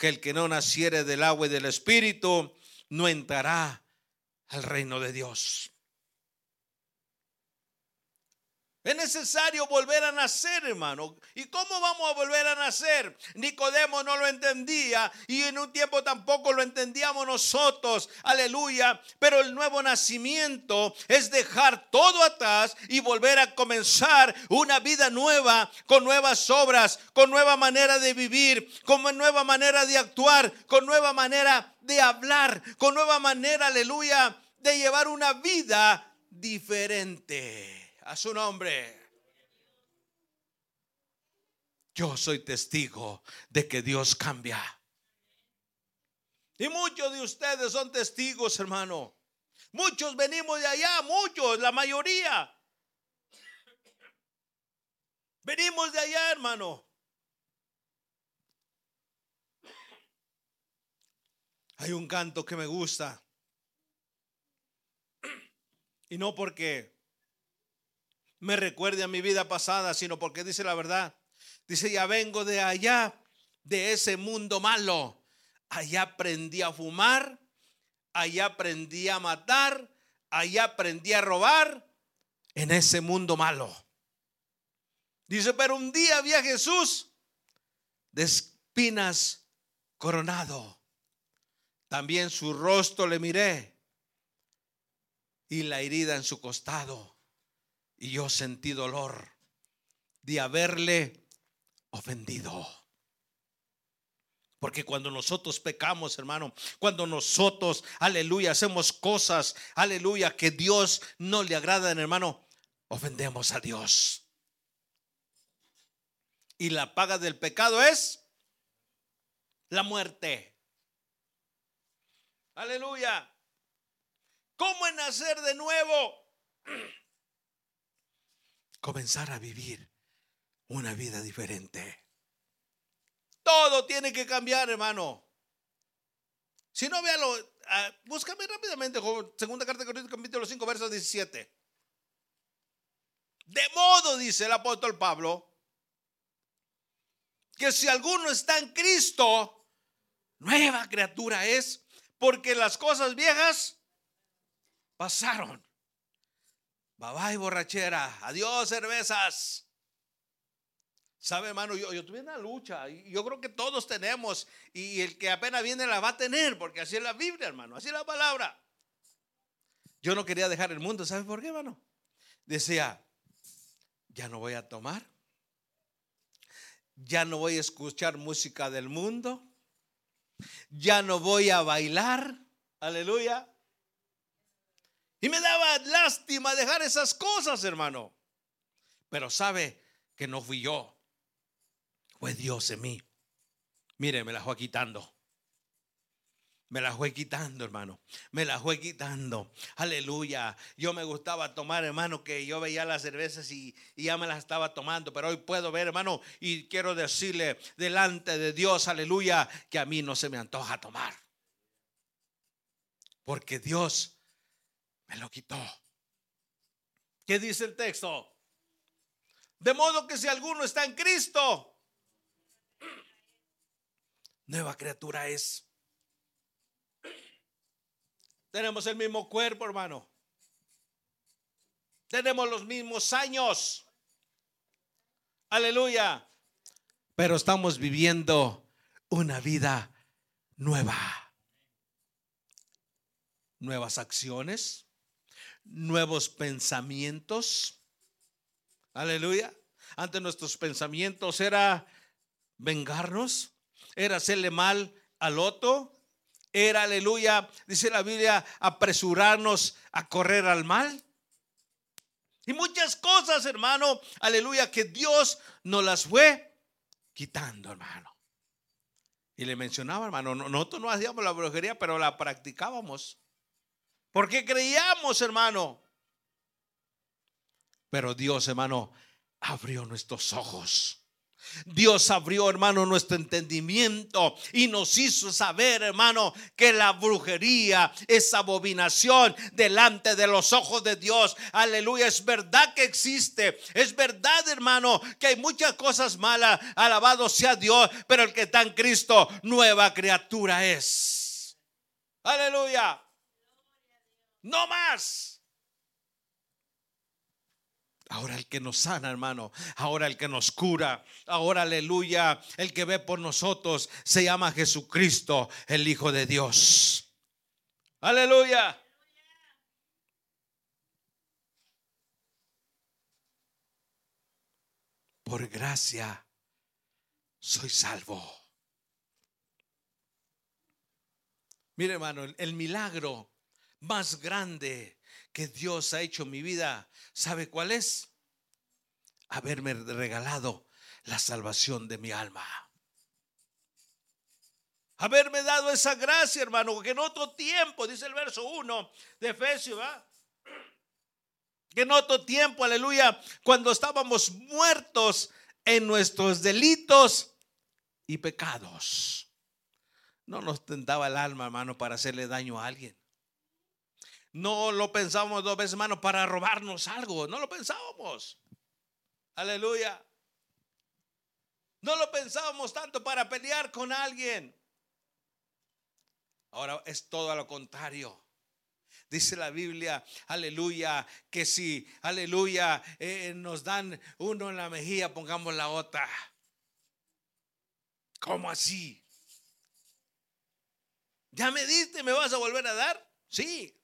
que 0.00 0.08
el 0.08 0.18
que 0.18 0.32
no 0.32 0.48
naciere 0.48 1.04
del 1.04 1.22
agua 1.22 1.46
y 1.46 1.50
del 1.50 1.66
espíritu 1.66 2.56
no 2.88 3.06
entrará 3.06 3.84
al 4.48 4.62
reino 4.62 4.98
de 4.98 5.12
Dios. 5.12 5.72
Es 8.82 8.96
necesario 8.96 9.66
volver 9.66 10.02
a 10.04 10.12
nacer, 10.12 10.64
hermano. 10.64 11.14
¿Y 11.34 11.44
cómo 11.44 11.80
vamos 11.80 12.10
a 12.10 12.14
volver 12.14 12.46
a 12.46 12.54
nacer? 12.54 13.14
Nicodemo 13.34 14.02
no 14.02 14.16
lo 14.16 14.26
entendía 14.26 15.12
y 15.26 15.42
en 15.42 15.58
un 15.58 15.70
tiempo 15.70 16.02
tampoco 16.02 16.54
lo 16.54 16.62
entendíamos 16.62 17.26
nosotros. 17.26 18.08
Aleluya. 18.22 18.98
Pero 19.18 19.40
el 19.40 19.54
nuevo 19.54 19.82
nacimiento 19.82 20.94
es 21.08 21.30
dejar 21.30 21.90
todo 21.90 22.22
atrás 22.24 22.74
y 22.88 23.00
volver 23.00 23.38
a 23.38 23.54
comenzar 23.54 24.34
una 24.48 24.80
vida 24.80 25.10
nueva, 25.10 25.70
con 25.84 26.02
nuevas 26.02 26.48
obras, 26.48 27.00
con 27.12 27.28
nueva 27.28 27.58
manera 27.58 27.98
de 27.98 28.14
vivir, 28.14 28.66
con 28.86 29.02
nueva 29.18 29.44
manera 29.44 29.84
de 29.84 29.98
actuar, 29.98 30.50
con 30.66 30.86
nueva 30.86 31.12
manera 31.12 31.74
de 31.82 32.00
hablar, 32.00 32.62
con 32.78 32.94
nueva 32.94 33.18
manera, 33.18 33.66
aleluya, 33.66 34.40
de 34.58 34.78
llevar 34.78 35.06
una 35.06 35.34
vida 35.34 36.14
diferente 36.30 37.79
a 38.10 38.16
su 38.16 38.34
nombre. 38.34 39.08
Yo 41.94 42.16
soy 42.16 42.44
testigo 42.44 43.22
de 43.48 43.68
que 43.68 43.82
Dios 43.82 44.16
cambia. 44.16 44.60
Y 46.58 46.68
muchos 46.68 47.12
de 47.12 47.22
ustedes 47.22 47.70
son 47.70 47.92
testigos, 47.92 48.58
hermano. 48.58 49.16
Muchos 49.70 50.16
venimos 50.16 50.58
de 50.58 50.66
allá, 50.66 51.02
muchos, 51.02 51.60
la 51.60 51.70
mayoría. 51.70 52.52
Venimos 55.44 55.92
de 55.92 56.00
allá, 56.00 56.32
hermano. 56.32 56.88
Hay 61.76 61.92
un 61.92 62.08
canto 62.08 62.44
que 62.44 62.56
me 62.56 62.66
gusta. 62.66 63.24
Y 66.08 66.18
no 66.18 66.34
porque 66.34 66.99
me 68.40 68.56
recuerde 68.56 69.02
a 69.02 69.08
mi 69.08 69.20
vida 69.20 69.48
pasada, 69.48 69.94
sino 69.94 70.18
porque 70.18 70.44
dice 70.44 70.64
la 70.64 70.74
verdad. 70.74 71.14
Dice, 71.68 71.90
ya 71.90 72.06
vengo 72.06 72.44
de 72.44 72.60
allá, 72.60 73.14
de 73.62 73.92
ese 73.92 74.16
mundo 74.16 74.60
malo. 74.60 75.22
Allá 75.68 76.02
aprendí 76.02 76.62
a 76.62 76.72
fumar, 76.72 77.38
allá 78.12 78.46
aprendí 78.46 79.08
a 79.08 79.20
matar, 79.20 79.88
allá 80.30 80.64
aprendí 80.64 81.12
a 81.12 81.20
robar, 81.20 81.86
en 82.54 82.72
ese 82.72 83.00
mundo 83.00 83.36
malo. 83.36 83.72
Dice, 85.26 85.54
pero 85.54 85.76
un 85.76 85.92
día 85.92 86.20
vi 86.22 86.32
a 86.32 86.42
Jesús 86.42 87.12
de 88.10 88.24
espinas 88.24 89.46
coronado. 89.98 90.80
También 91.88 92.30
su 92.30 92.52
rostro 92.52 93.06
le 93.06 93.18
miré 93.18 93.78
y 95.48 95.62
la 95.64 95.80
herida 95.80 96.16
en 96.16 96.24
su 96.24 96.40
costado. 96.40 97.19
Y 98.00 98.10
yo 98.10 98.28
sentí 98.28 98.72
dolor 98.72 99.28
de 100.22 100.40
haberle 100.40 101.28
ofendido. 101.90 102.66
Porque 104.58 104.84
cuando 104.84 105.10
nosotros 105.10 105.60
pecamos, 105.60 106.18
hermano, 106.18 106.54
cuando 106.78 107.06
nosotros, 107.06 107.84
aleluya, 107.98 108.52
hacemos 108.52 108.92
cosas, 108.92 109.54
aleluya, 109.74 110.34
que 110.34 110.50
Dios 110.50 111.02
no 111.18 111.42
le 111.42 111.54
agrada, 111.54 111.92
hermano, 111.92 112.48
ofendemos 112.88 113.52
a 113.52 113.60
Dios. 113.60 114.26
Y 116.56 116.70
la 116.70 116.94
paga 116.94 117.18
del 117.18 117.38
pecado 117.38 117.82
es 117.82 118.26
la 119.68 119.82
muerte. 119.82 120.58
Aleluya. 122.54 123.30
¿Cómo 124.56 124.86
es 124.86 124.94
nacer 124.94 125.40
de 125.42 125.54
nuevo? 125.54 126.14
Comenzar 128.80 129.30
a 129.30 129.38
vivir 129.38 129.90
una 130.68 130.94
vida 130.94 131.20
diferente. 131.20 132.06
Todo 133.42 133.86
tiene 133.86 134.12
que 134.12 134.26
cambiar, 134.26 134.68
hermano. 134.70 135.26
Si 136.72 136.88
no, 136.88 137.02
véalo, 137.02 137.32
uh, 137.32 137.92
búscame 138.04 138.46
rápidamente, 138.46 139.00
segunda 139.36 139.66
carta 139.66 139.80
de 139.80 139.86
Corintios, 139.86 140.14
capítulo 140.14 140.46
5, 140.46 140.66
verso 140.66 140.88
17. 140.88 141.52
De 143.46 143.68
modo, 143.74 144.16
dice 144.16 144.46
el 144.46 144.52
apóstol 144.52 144.96
Pablo, 144.96 145.50
que 147.56 147.72
si 147.72 147.88
alguno 147.88 148.30
está 148.30 148.58
en 148.58 148.72
Cristo, 148.72 149.68
nueva 150.38 150.88
criatura 150.88 151.44
es, 151.46 151.84
porque 152.18 152.54
las 152.54 152.78
cosas 152.78 153.14
viejas 153.14 153.82
pasaron. 154.96 155.66
Bye 157.00 157.14
bye, 157.14 157.36
borrachera. 157.38 158.18
Adiós, 158.20 158.68
cervezas. 158.68 159.66
Sabe, 161.18 161.48
hermano, 161.48 161.74
yo, 161.74 162.04
tuve 162.04 162.20
una 162.20 162.36
lucha 162.36 162.90
y 162.90 163.10
yo 163.10 163.24
creo 163.24 163.40
que 163.40 163.48
todos 163.48 163.86
tenemos 163.86 164.46
y 164.74 165.00
el 165.00 165.16
que 165.16 165.30
apenas 165.30 165.62
viene 165.62 165.86
la 165.86 166.00
va 166.00 166.10
a 166.10 166.16
tener 166.18 166.58
porque 166.58 166.82
así 166.82 166.98
es 166.98 167.02
la 167.02 167.14
Biblia, 167.14 167.48
hermano, 167.48 167.76
así 167.76 167.86
es 167.86 167.94
la 167.94 168.04
palabra. 168.04 168.54
Yo 170.02 170.14
no 170.14 170.26
quería 170.26 170.50
dejar 170.50 170.72
el 170.72 170.80
mundo, 170.80 171.06
¿sabe 171.06 171.24
por 171.24 171.40
qué, 171.40 171.48
hermano? 171.48 171.80
Decía, 172.44 173.02
ya 174.08 174.28
no 174.28 174.38
voy 174.38 174.52
a 174.52 174.68
tomar, 174.68 175.10
ya 176.96 177.24
no 177.24 177.38
voy 177.38 177.56
a 177.56 177.60
escuchar 177.60 178.18
música 178.18 178.68
del 178.68 178.90
mundo, 178.90 179.42
ya 180.68 181.00
no 181.00 181.18
voy 181.18 181.48
a 181.48 181.62
bailar, 181.62 182.38
aleluya, 182.78 183.50
y 185.20 185.28
me 185.28 185.40
daba 185.40 185.78
lástima 185.78 186.54
dejar 186.54 186.82
esas 186.82 187.14
cosas, 187.14 187.62
hermano. 187.64 188.12
Pero 189.10 189.28
sabe 189.28 189.82
que 190.16 190.26
no 190.26 190.40
fui 190.40 190.60
yo. 190.60 190.96
Fue 192.18 192.34
Dios 192.34 192.70
en 192.70 192.80
mí. 192.80 193.02
Mire, 193.98 194.24
me 194.24 194.32
la 194.32 194.42
fue 194.42 194.56
quitando. 194.56 195.14
Me 196.70 196.80
la 196.80 196.92
fue 196.92 197.12
quitando, 197.12 197.64
hermano. 197.64 198.00
Me 198.30 198.44
la 198.44 198.60
fue 198.60 198.78
quitando. 198.78 199.52
Aleluya. 199.76 200.56
Yo 200.76 200.92
me 200.92 201.02
gustaba 201.02 201.54
tomar, 201.54 201.84
hermano, 201.84 202.22
que 202.22 202.46
yo 202.46 202.60
veía 202.60 202.84
las 202.84 203.02
cervezas 203.02 203.50
y, 203.50 203.74
y, 203.96 204.04
ya 204.04 204.16
me 204.16 204.28
las 204.28 204.38
estaba 204.38 204.72
tomando. 204.72 205.12
Pero 205.12 205.28
hoy 205.28 205.36
puedo 205.36 205.72
ver, 205.72 205.88
hermano, 205.88 206.20
y 206.38 206.68
quiero 206.68 206.94
decirle 206.94 207.58
delante 207.76 208.38
de 208.38 208.52
Dios, 208.52 208.86
aleluya, 208.86 209.48
que 209.68 209.80
a 209.80 209.84
mí 209.84 210.00
no 210.00 210.14
se 210.14 210.28
me 210.28 210.38
antoja 210.38 210.80
tomar. 210.80 211.12
Porque 213.24 213.58
Dios 213.58 214.19
me 215.10 215.16
lo 215.16 215.28
quitó. 215.28 215.58
¿Qué 217.26 217.40
dice 217.40 217.64
el 217.64 217.74
texto? 217.74 218.38
De 219.58 219.74
modo 219.74 220.06
que 220.06 220.16
si 220.16 220.28
alguno 220.28 220.62
está 220.62 220.84
en 220.84 220.94
Cristo, 220.94 221.76
nueva 224.46 224.76
criatura 224.76 225.26
es. 225.26 225.68
Tenemos 228.52 228.86
el 228.86 228.94
mismo 228.94 229.28
cuerpo, 229.28 229.64
hermano. 229.64 230.08
Tenemos 232.06 232.48
los 232.48 232.64
mismos 232.64 233.12
años. 233.12 233.84
Aleluya. 235.48 236.30
Pero 237.16 237.34
estamos 237.34 237.78
viviendo 237.78 238.64
una 239.08 239.40
vida 239.40 239.92
nueva. 240.56 240.96
Nuevas 243.58 243.98
acciones, 243.98 244.89
nuevos 245.64 246.28
pensamientos. 246.28 247.80
Aleluya. 248.92 249.52
Antes 249.96 250.22
nuestros 250.22 250.56
pensamientos 250.56 251.40
era 251.40 251.86
vengarnos, 252.58 253.52
era 253.96 254.16
hacerle 254.16 254.50
mal 254.50 254.94
al 255.18 255.38
otro, 255.38 256.00
era, 256.52 256.82
aleluya, 256.82 257.48
dice 257.66 257.90
la 257.90 258.02
Biblia, 258.02 258.44
apresurarnos 258.58 259.76
a 259.92 260.08
correr 260.08 260.46
al 260.46 260.64
mal. 260.64 261.04
Y 262.46 262.52
muchas 262.52 262.96
cosas, 262.96 263.44
hermano, 263.46 264.00
aleluya, 264.20 264.70
que 264.70 264.84
Dios 264.84 265.38
nos 265.62 265.84
las 265.84 266.04
fue 266.04 266.58
quitando, 267.12 267.70
hermano. 267.72 268.16
Y 269.36 269.44
le 269.44 269.56
mencionaba, 269.56 270.06
hermano, 270.06 270.34
nosotros 270.34 270.82
no 270.82 270.90
hacíamos 270.90 271.24
la 271.24 271.32
brujería, 271.32 271.78
pero 271.78 271.98
la 271.98 272.16
practicábamos. 272.16 273.18
Porque 274.12 274.44
creíamos, 274.44 275.20
hermano. 275.20 275.80
Pero 277.90 278.14
Dios, 278.14 278.46
hermano, 278.48 278.92
abrió 279.40 279.84
nuestros 279.84 280.32
ojos. 280.32 281.00
Dios 281.64 282.10
abrió, 282.10 282.48
hermano, 282.48 282.86
nuestro 282.86 283.16
entendimiento 283.16 284.36
y 284.52 284.68
nos 284.68 284.96
hizo 284.98 285.32
saber, 285.32 285.82
hermano, 285.82 286.32
que 286.54 286.72
la 286.72 286.92
brujería 286.92 287.92
es 288.06 288.32
abominación 288.34 289.34
delante 289.52 290.14
de 290.14 290.26
los 290.26 290.52
ojos 290.52 290.84
de 290.84 290.96
Dios. 290.96 291.36
Aleluya, 291.52 292.06
es 292.06 292.24
verdad 292.24 292.72
que 292.74 292.84
existe. 292.84 293.58
Es 293.74 293.96
verdad, 293.96 294.48
hermano, 294.48 295.00
que 295.18 295.28
hay 295.28 295.36
muchas 295.36 295.74
cosas 295.74 296.16
malas. 296.18 296.60
Alabado 296.76 297.28
sea 297.28 297.56
Dios, 297.56 297.90
pero 298.06 298.22
el 298.22 298.32
que 298.32 298.42
está 298.42 298.62
en 298.62 298.72
Cristo, 298.74 299.28
nueva 299.42 299.92
criatura 299.92 300.64
es. 300.64 301.58
Aleluya. 302.22 303.00
No 304.42 304.66
más. 304.66 305.40
Ahora 308.10 308.36
el 308.36 308.48
que 308.48 308.58
nos 308.58 308.78
sana, 308.78 309.08
hermano. 309.08 309.52
Ahora 309.76 310.08
el 310.08 310.16
que 310.16 310.26
nos 310.26 310.50
cura. 310.50 311.04
Ahora, 311.26 311.62
aleluya. 311.62 312.40
El 312.56 312.72
que 312.72 312.84
ve 312.84 312.98
por 312.98 313.20
nosotros 313.20 313.88
se 314.04 314.24
llama 314.24 314.50
Jesucristo, 314.50 315.48
el 315.68 315.86
Hijo 315.86 316.10
de 316.10 316.26
Dios. 316.26 317.14
Aleluya. 318.00 318.76
Por 325.22 325.46
gracia 325.48 326.26
soy 327.38 327.70
salvo. 327.70 328.20
Mire, 331.76 331.94
hermano, 331.94 332.24
el 332.36 332.54
milagro 332.54 333.30
más 333.80 334.20
grande 334.20 334.98
que 335.32 335.48
Dios 335.48 335.92
ha 335.94 336.00
hecho 336.00 336.24
en 336.24 336.30
mi 336.30 336.42
vida, 336.42 336.88
¿sabe 337.12 337.48
cuál 337.48 337.72
es? 337.72 338.08
Haberme 339.28 339.74
regalado 339.74 340.66
la 341.04 341.18
salvación 341.18 341.88
de 341.88 341.98
mi 341.98 342.12
alma. 342.12 342.46
Haberme 344.98 345.42
dado 345.42 345.70
esa 345.70 345.94
gracia, 345.94 346.42
hermano, 346.42 346.80
que 346.82 346.90
en 346.90 346.98
otro 346.98 347.30
tiempo, 347.30 347.86
dice 347.86 348.06
el 348.06 348.12
verso 348.12 348.44
1 348.44 348.90
de 349.18 349.30
Efesios. 349.30 349.80
Que 351.74 351.82
en 351.82 351.90
otro 351.92 352.24
tiempo, 352.24 352.64
aleluya, 352.64 353.18
cuando 353.42 353.70
estábamos 353.70 354.30
muertos 354.30 355.30
en 355.64 355.86
nuestros 355.86 356.42
delitos 356.42 357.34
y 358.06 358.18
pecados. 358.18 359.30
No 360.26 360.42
nos 360.42 360.66
tentaba 360.66 361.06
el 361.06 361.16
alma, 361.16 361.46
hermano, 361.46 361.78
para 361.78 361.94
hacerle 361.94 362.26
daño 362.26 362.60
a 362.60 362.66
alguien. 362.66 362.99
No 364.32 364.70
lo 364.70 364.92
pensábamos 364.92 365.42
dos 365.42 365.56
veces, 365.56 365.72
hermano, 365.72 366.00
para 366.00 366.26
robarnos 366.26 366.86
algo. 366.88 367.26
No 367.26 367.40
lo 367.40 367.48
pensábamos. 367.48 368.40
Aleluya. 369.34 370.04
No 371.80 371.96
lo 371.96 372.10
pensábamos 372.10 372.72
tanto 372.72 373.02
para 373.02 373.28
pelear 373.28 373.72
con 373.72 373.92
alguien. 373.92 374.56
Ahora 376.52 376.82
es 376.86 377.08
todo 377.08 377.30
a 377.30 377.36
lo 377.36 377.46
contrario. 377.46 378.24
Dice 379.08 379.34
la 379.34 379.50
Biblia, 379.50 380.04
aleluya, 380.28 381.06
que 381.30 381.44
si, 381.44 381.88
aleluya, 382.02 382.82
eh, 383.00 383.32
nos 383.34 383.64
dan 383.64 384.00
uno 384.18 384.50
en 384.50 384.56
la 384.56 384.70
mejilla, 384.70 385.12
pongamos 385.12 385.54
la 385.54 385.68
otra. 385.68 386.08
¿Cómo 388.20 388.50
así? 388.50 389.04
¿Ya 391.32 391.50
me 391.50 391.64
diste? 391.66 392.02
¿Me 392.02 392.12
vas 392.12 392.32
a 392.32 392.36
volver 392.36 392.66
a 392.66 392.74
dar? 392.74 393.10
Sí. 393.28 393.79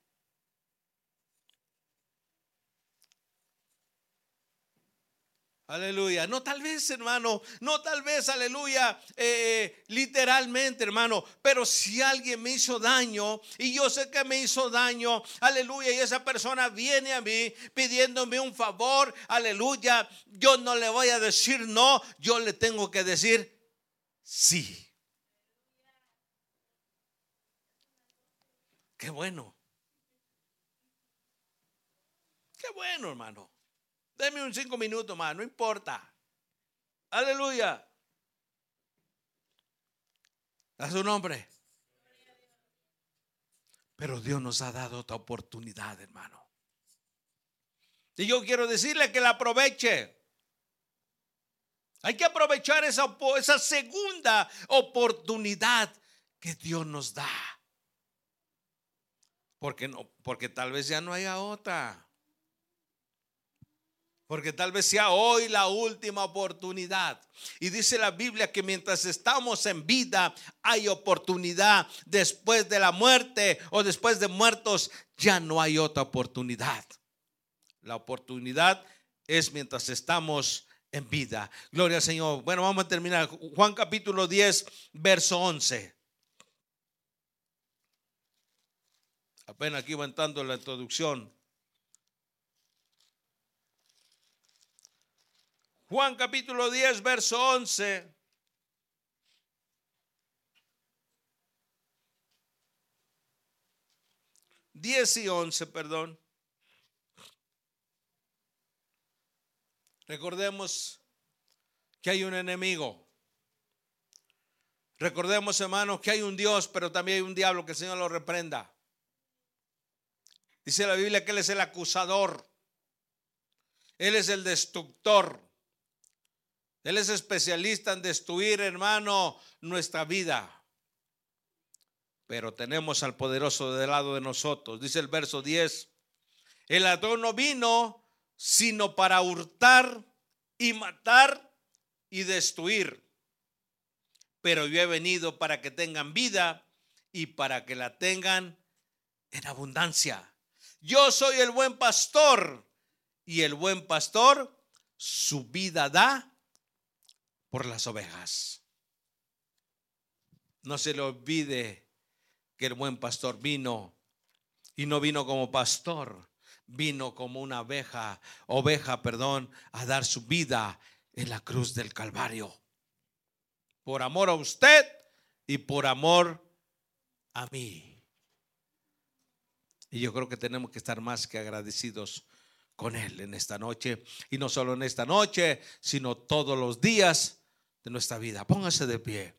Aleluya. 5.69 6.29
No 6.29 6.45
tal 6.45 6.63
vez, 6.63 6.89
hermano. 6.91 7.43
No 7.61 7.83
tal 7.83 8.03
vez, 8.03 8.29
aleluya. 8.29 9.01
Eh, 9.17 9.83
literalmente, 9.89 10.85
hermano. 10.85 11.25
Pero 11.43 11.67
si 11.67 12.01
alguien 12.01 12.41
me 12.41 12.51
hizo 12.51 12.79
daño 12.79 13.41
y 13.59 13.75
yo 13.75 13.91
sé 13.91 14.09
que 14.09 14.23
me 14.23 14.39
hizo 14.39 14.71
daño, 14.71 15.23
aleluya. 15.41 15.91
Y 15.91 15.99
esa 15.99 16.25
persona 16.25 16.69
viene 16.69 17.13
a 17.13 17.21
mí 17.21 17.53
pidiéndome 17.75 18.39
un 18.39 18.55
favor, 18.55 19.13
aleluya. 19.27 20.09
Yo 20.27 20.57
no 20.57 20.77
le 20.77 20.89
voy 20.89 21.09
a 21.09 21.19
decir 21.19 21.61
no. 21.67 22.01
Yo 22.19 22.39
le 22.39 22.53
tengo 22.53 22.89
que 22.91 23.03
decir 23.03 23.53
sí. 24.23 24.87
Qué 28.97 29.11
bueno. 29.11 29.57
Qué 32.57 32.71
bueno, 32.73 33.11
hermano. 33.11 33.56
Deme 34.17 34.43
un 34.43 34.55
cinco 34.55 34.77
minutos 34.79 35.17
más, 35.17 35.37
no 35.37 35.43
importa. 35.43 36.13
Aleluya. 37.11 37.87
A 40.79 40.91
su 40.91 41.03
nombre. 41.03 41.49
Pero 43.97 44.21
Dios 44.21 44.41
nos 44.43 44.61
ha 44.61 44.73
dado 44.73 45.01
otra 45.01 45.17
oportunidad, 45.17 46.01
hermano. 46.01 46.43
Y 48.17 48.27
yo 48.27 48.43
quiero 48.45 48.67
decirle 48.67 49.13
que 49.13 49.21
la 49.21 49.31
aproveche. 49.31 50.15
Hay 52.03 52.17
que 52.17 52.25
aprovechar 52.25 52.85
esa, 52.85 53.17
esa 53.39 53.59
segunda 53.59 54.49
oportunidad 54.69 55.93
que 56.39 56.55
Dios 56.55 56.87
nos 56.87 57.15
da. 57.15 57.29
Porque, 59.59 59.89
no, 59.89 60.09
porque 60.23 60.49
tal 60.49 60.73
vez 60.73 60.89
ya 60.89 61.01
no 61.01 61.13
haya 61.13 61.39
otra. 61.39 62.06
Porque 64.27 64.53
tal 64.53 64.73
vez 64.73 64.87
sea 64.87 65.11
hoy 65.11 65.49
la 65.49 65.69
última 65.69 66.25
oportunidad. 66.25 67.21
Y 67.61 67.71
dice 67.71 67.97
la 67.97 68.11
Biblia 68.11 68.51
que 68.51 68.63
mientras 68.63 69.05
estamos 69.05 69.65
en 69.67 69.87
vida 69.87 70.35
hay 70.63 70.89
oportunidad. 70.89 71.87
Después 72.07 72.69
de 72.69 72.81
la 72.81 72.91
muerte 72.91 73.59
o 73.71 73.85
después 73.85 74.19
de 74.19 74.29
muertos 74.29 74.91
ya 75.17 75.39
no 75.39 75.61
hay 75.61 75.79
otra 75.79 76.03
oportunidad. 76.03 76.85
La 77.83 77.95
oportunidad 77.95 78.85
es 79.29 79.53
mientras 79.53 79.89
estamos 79.89 80.67
en 80.91 81.09
vida. 81.09 81.51
Gloria 81.71 81.99
al 81.99 82.03
Señor. 82.03 82.43
Bueno, 82.43 82.63
vamos 82.63 82.85
a 82.85 82.89
terminar. 82.89 83.29
Juan 83.29 83.75
capítulo 83.75 84.27
10, 84.27 84.67
verso 84.95 85.39
11. 85.39 85.95
Apenas 89.47 89.85
aquí 89.85 89.95
va 89.95 90.05
entrando 90.05 90.43
la 90.43 90.55
introducción. 90.55 91.33
Juan 95.89 96.17
capítulo 96.17 96.69
10, 96.69 97.01
verso 97.01 97.41
11. 97.41 98.13
Diez 104.73 105.17
y 105.17 105.29
once, 105.29 105.65
perdón. 105.69 106.19
Recordemos 110.09 111.01
que 112.03 112.11
hay 112.11 112.25
un 112.25 112.35
enemigo. 112.35 113.09
Recordemos, 114.99 115.61
hermanos, 115.61 116.01
que 116.01 116.11
hay 116.11 116.23
un 116.23 116.37
Dios, 116.37 116.67
pero 116.67 116.91
también 116.91 117.17
hay 117.17 117.23
un 117.23 117.35
diablo, 117.35 117.65
que 117.65 117.73
el 117.73 117.79
Señor 117.79 117.97
lo 117.97 118.09
reprenda. 118.09 118.75
Dice 120.65 120.85
la 120.85 120.95
Biblia 120.95 121.25
que 121.25 121.31
Él 121.31 121.39
es 121.39 121.49
el 121.49 121.61
acusador. 121.61 122.45
Él 123.99 124.17
es 124.17 124.29
el 124.29 124.43
destructor. 124.43 125.46
Él 126.87 126.99
es 126.99 127.09
especialista 127.09 127.93
en 127.95 128.01
destruir, 128.01 128.61
hermano, 128.61 129.37
nuestra 129.61 130.05
vida. 130.05 130.63
Pero 132.29 132.55
tenemos 132.55 133.03
al 133.03 133.17
poderoso 133.17 133.75
del 133.75 133.91
lado 133.91 134.15
de 134.15 134.21
nosotros. 134.21 134.81
Dice 134.81 135.01
el 135.01 135.09
verso 135.09 135.43
10. 135.43 135.89
El 136.69 136.85
ladrón 136.85 137.23
no 137.23 137.33
vino 137.33 138.09
sino 138.37 138.95
para 138.95 139.21
hurtar 139.21 140.05
y 140.59 140.75
matar 140.75 141.53
y 142.09 142.23
destruir. 142.23 143.05
Pero 144.41 144.69
yo 144.69 144.81
he 144.81 144.87
venido 144.87 145.41
para 145.41 145.61
que 145.61 145.73
tengan 145.73 146.15
vida 146.15 146.69
y 147.11 147.27
para 147.27 147.65
que 147.65 147.75
la 147.75 147.99
tengan 147.99 148.65
en 149.33 149.47
abundancia. 149.49 150.33
Yo 150.81 151.11
soy 151.11 151.41
el 151.41 151.51
buen 151.51 151.79
pastor 151.79 152.65
y 153.25 153.41
el 153.41 153.55
buen 153.55 153.89
pastor 153.89 154.57
su 154.97 155.49
vida 155.49 155.91
da 155.91 156.33
por 157.51 157.67
las 157.67 157.87
ovejas. 157.87 158.63
No 160.63 160.79
se 160.79 160.95
le 160.95 161.01
olvide 161.01 161.89
que 162.57 162.67
el 162.67 162.75
buen 162.75 162.97
pastor 162.97 163.39
vino 163.39 163.97
y 164.75 164.87
no 164.87 165.01
vino 165.01 165.27
como 165.27 165.51
pastor, 165.51 166.29
vino 166.67 167.15
como 167.15 167.41
una 167.41 167.61
oveja, 167.61 168.21
oveja, 168.47 169.03
perdón, 169.03 169.51
a 169.73 169.87
dar 169.87 170.05
su 170.05 170.27
vida 170.27 170.79
en 171.13 171.31
la 171.31 171.41
cruz 171.41 171.75
del 171.75 171.95
Calvario. 171.95 172.53
Por 173.83 174.03
amor 174.03 174.29
a 174.29 174.35
usted 174.35 174.87
y 175.47 175.59
por 175.59 175.87
amor 175.87 176.43
a 177.33 177.47
mí. 177.53 178.03
Y 179.91 180.01
yo 180.01 180.13
creo 180.13 180.29
que 180.29 180.37
tenemos 180.37 180.71
que 180.71 180.79
estar 180.79 181.01
más 181.01 181.27
que 181.27 181.39
agradecidos 181.39 182.27
con 182.77 182.95
Él 182.95 183.21
en 183.21 183.35
esta 183.35 183.59
noche. 183.59 184.05
Y 184.31 184.39
no 184.39 184.49
solo 184.49 184.75
en 184.75 184.83
esta 184.83 185.05
noche, 185.05 185.61
sino 185.81 186.17
todos 186.17 186.59
los 186.59 186.81
días 186.81 187.43
de 187.83 187.91
nuestra 187.91 188.19
vida. 188.19 188.47
Póngase 188.47 188.87
de 188.87 188.99
pie. 188.99 189.35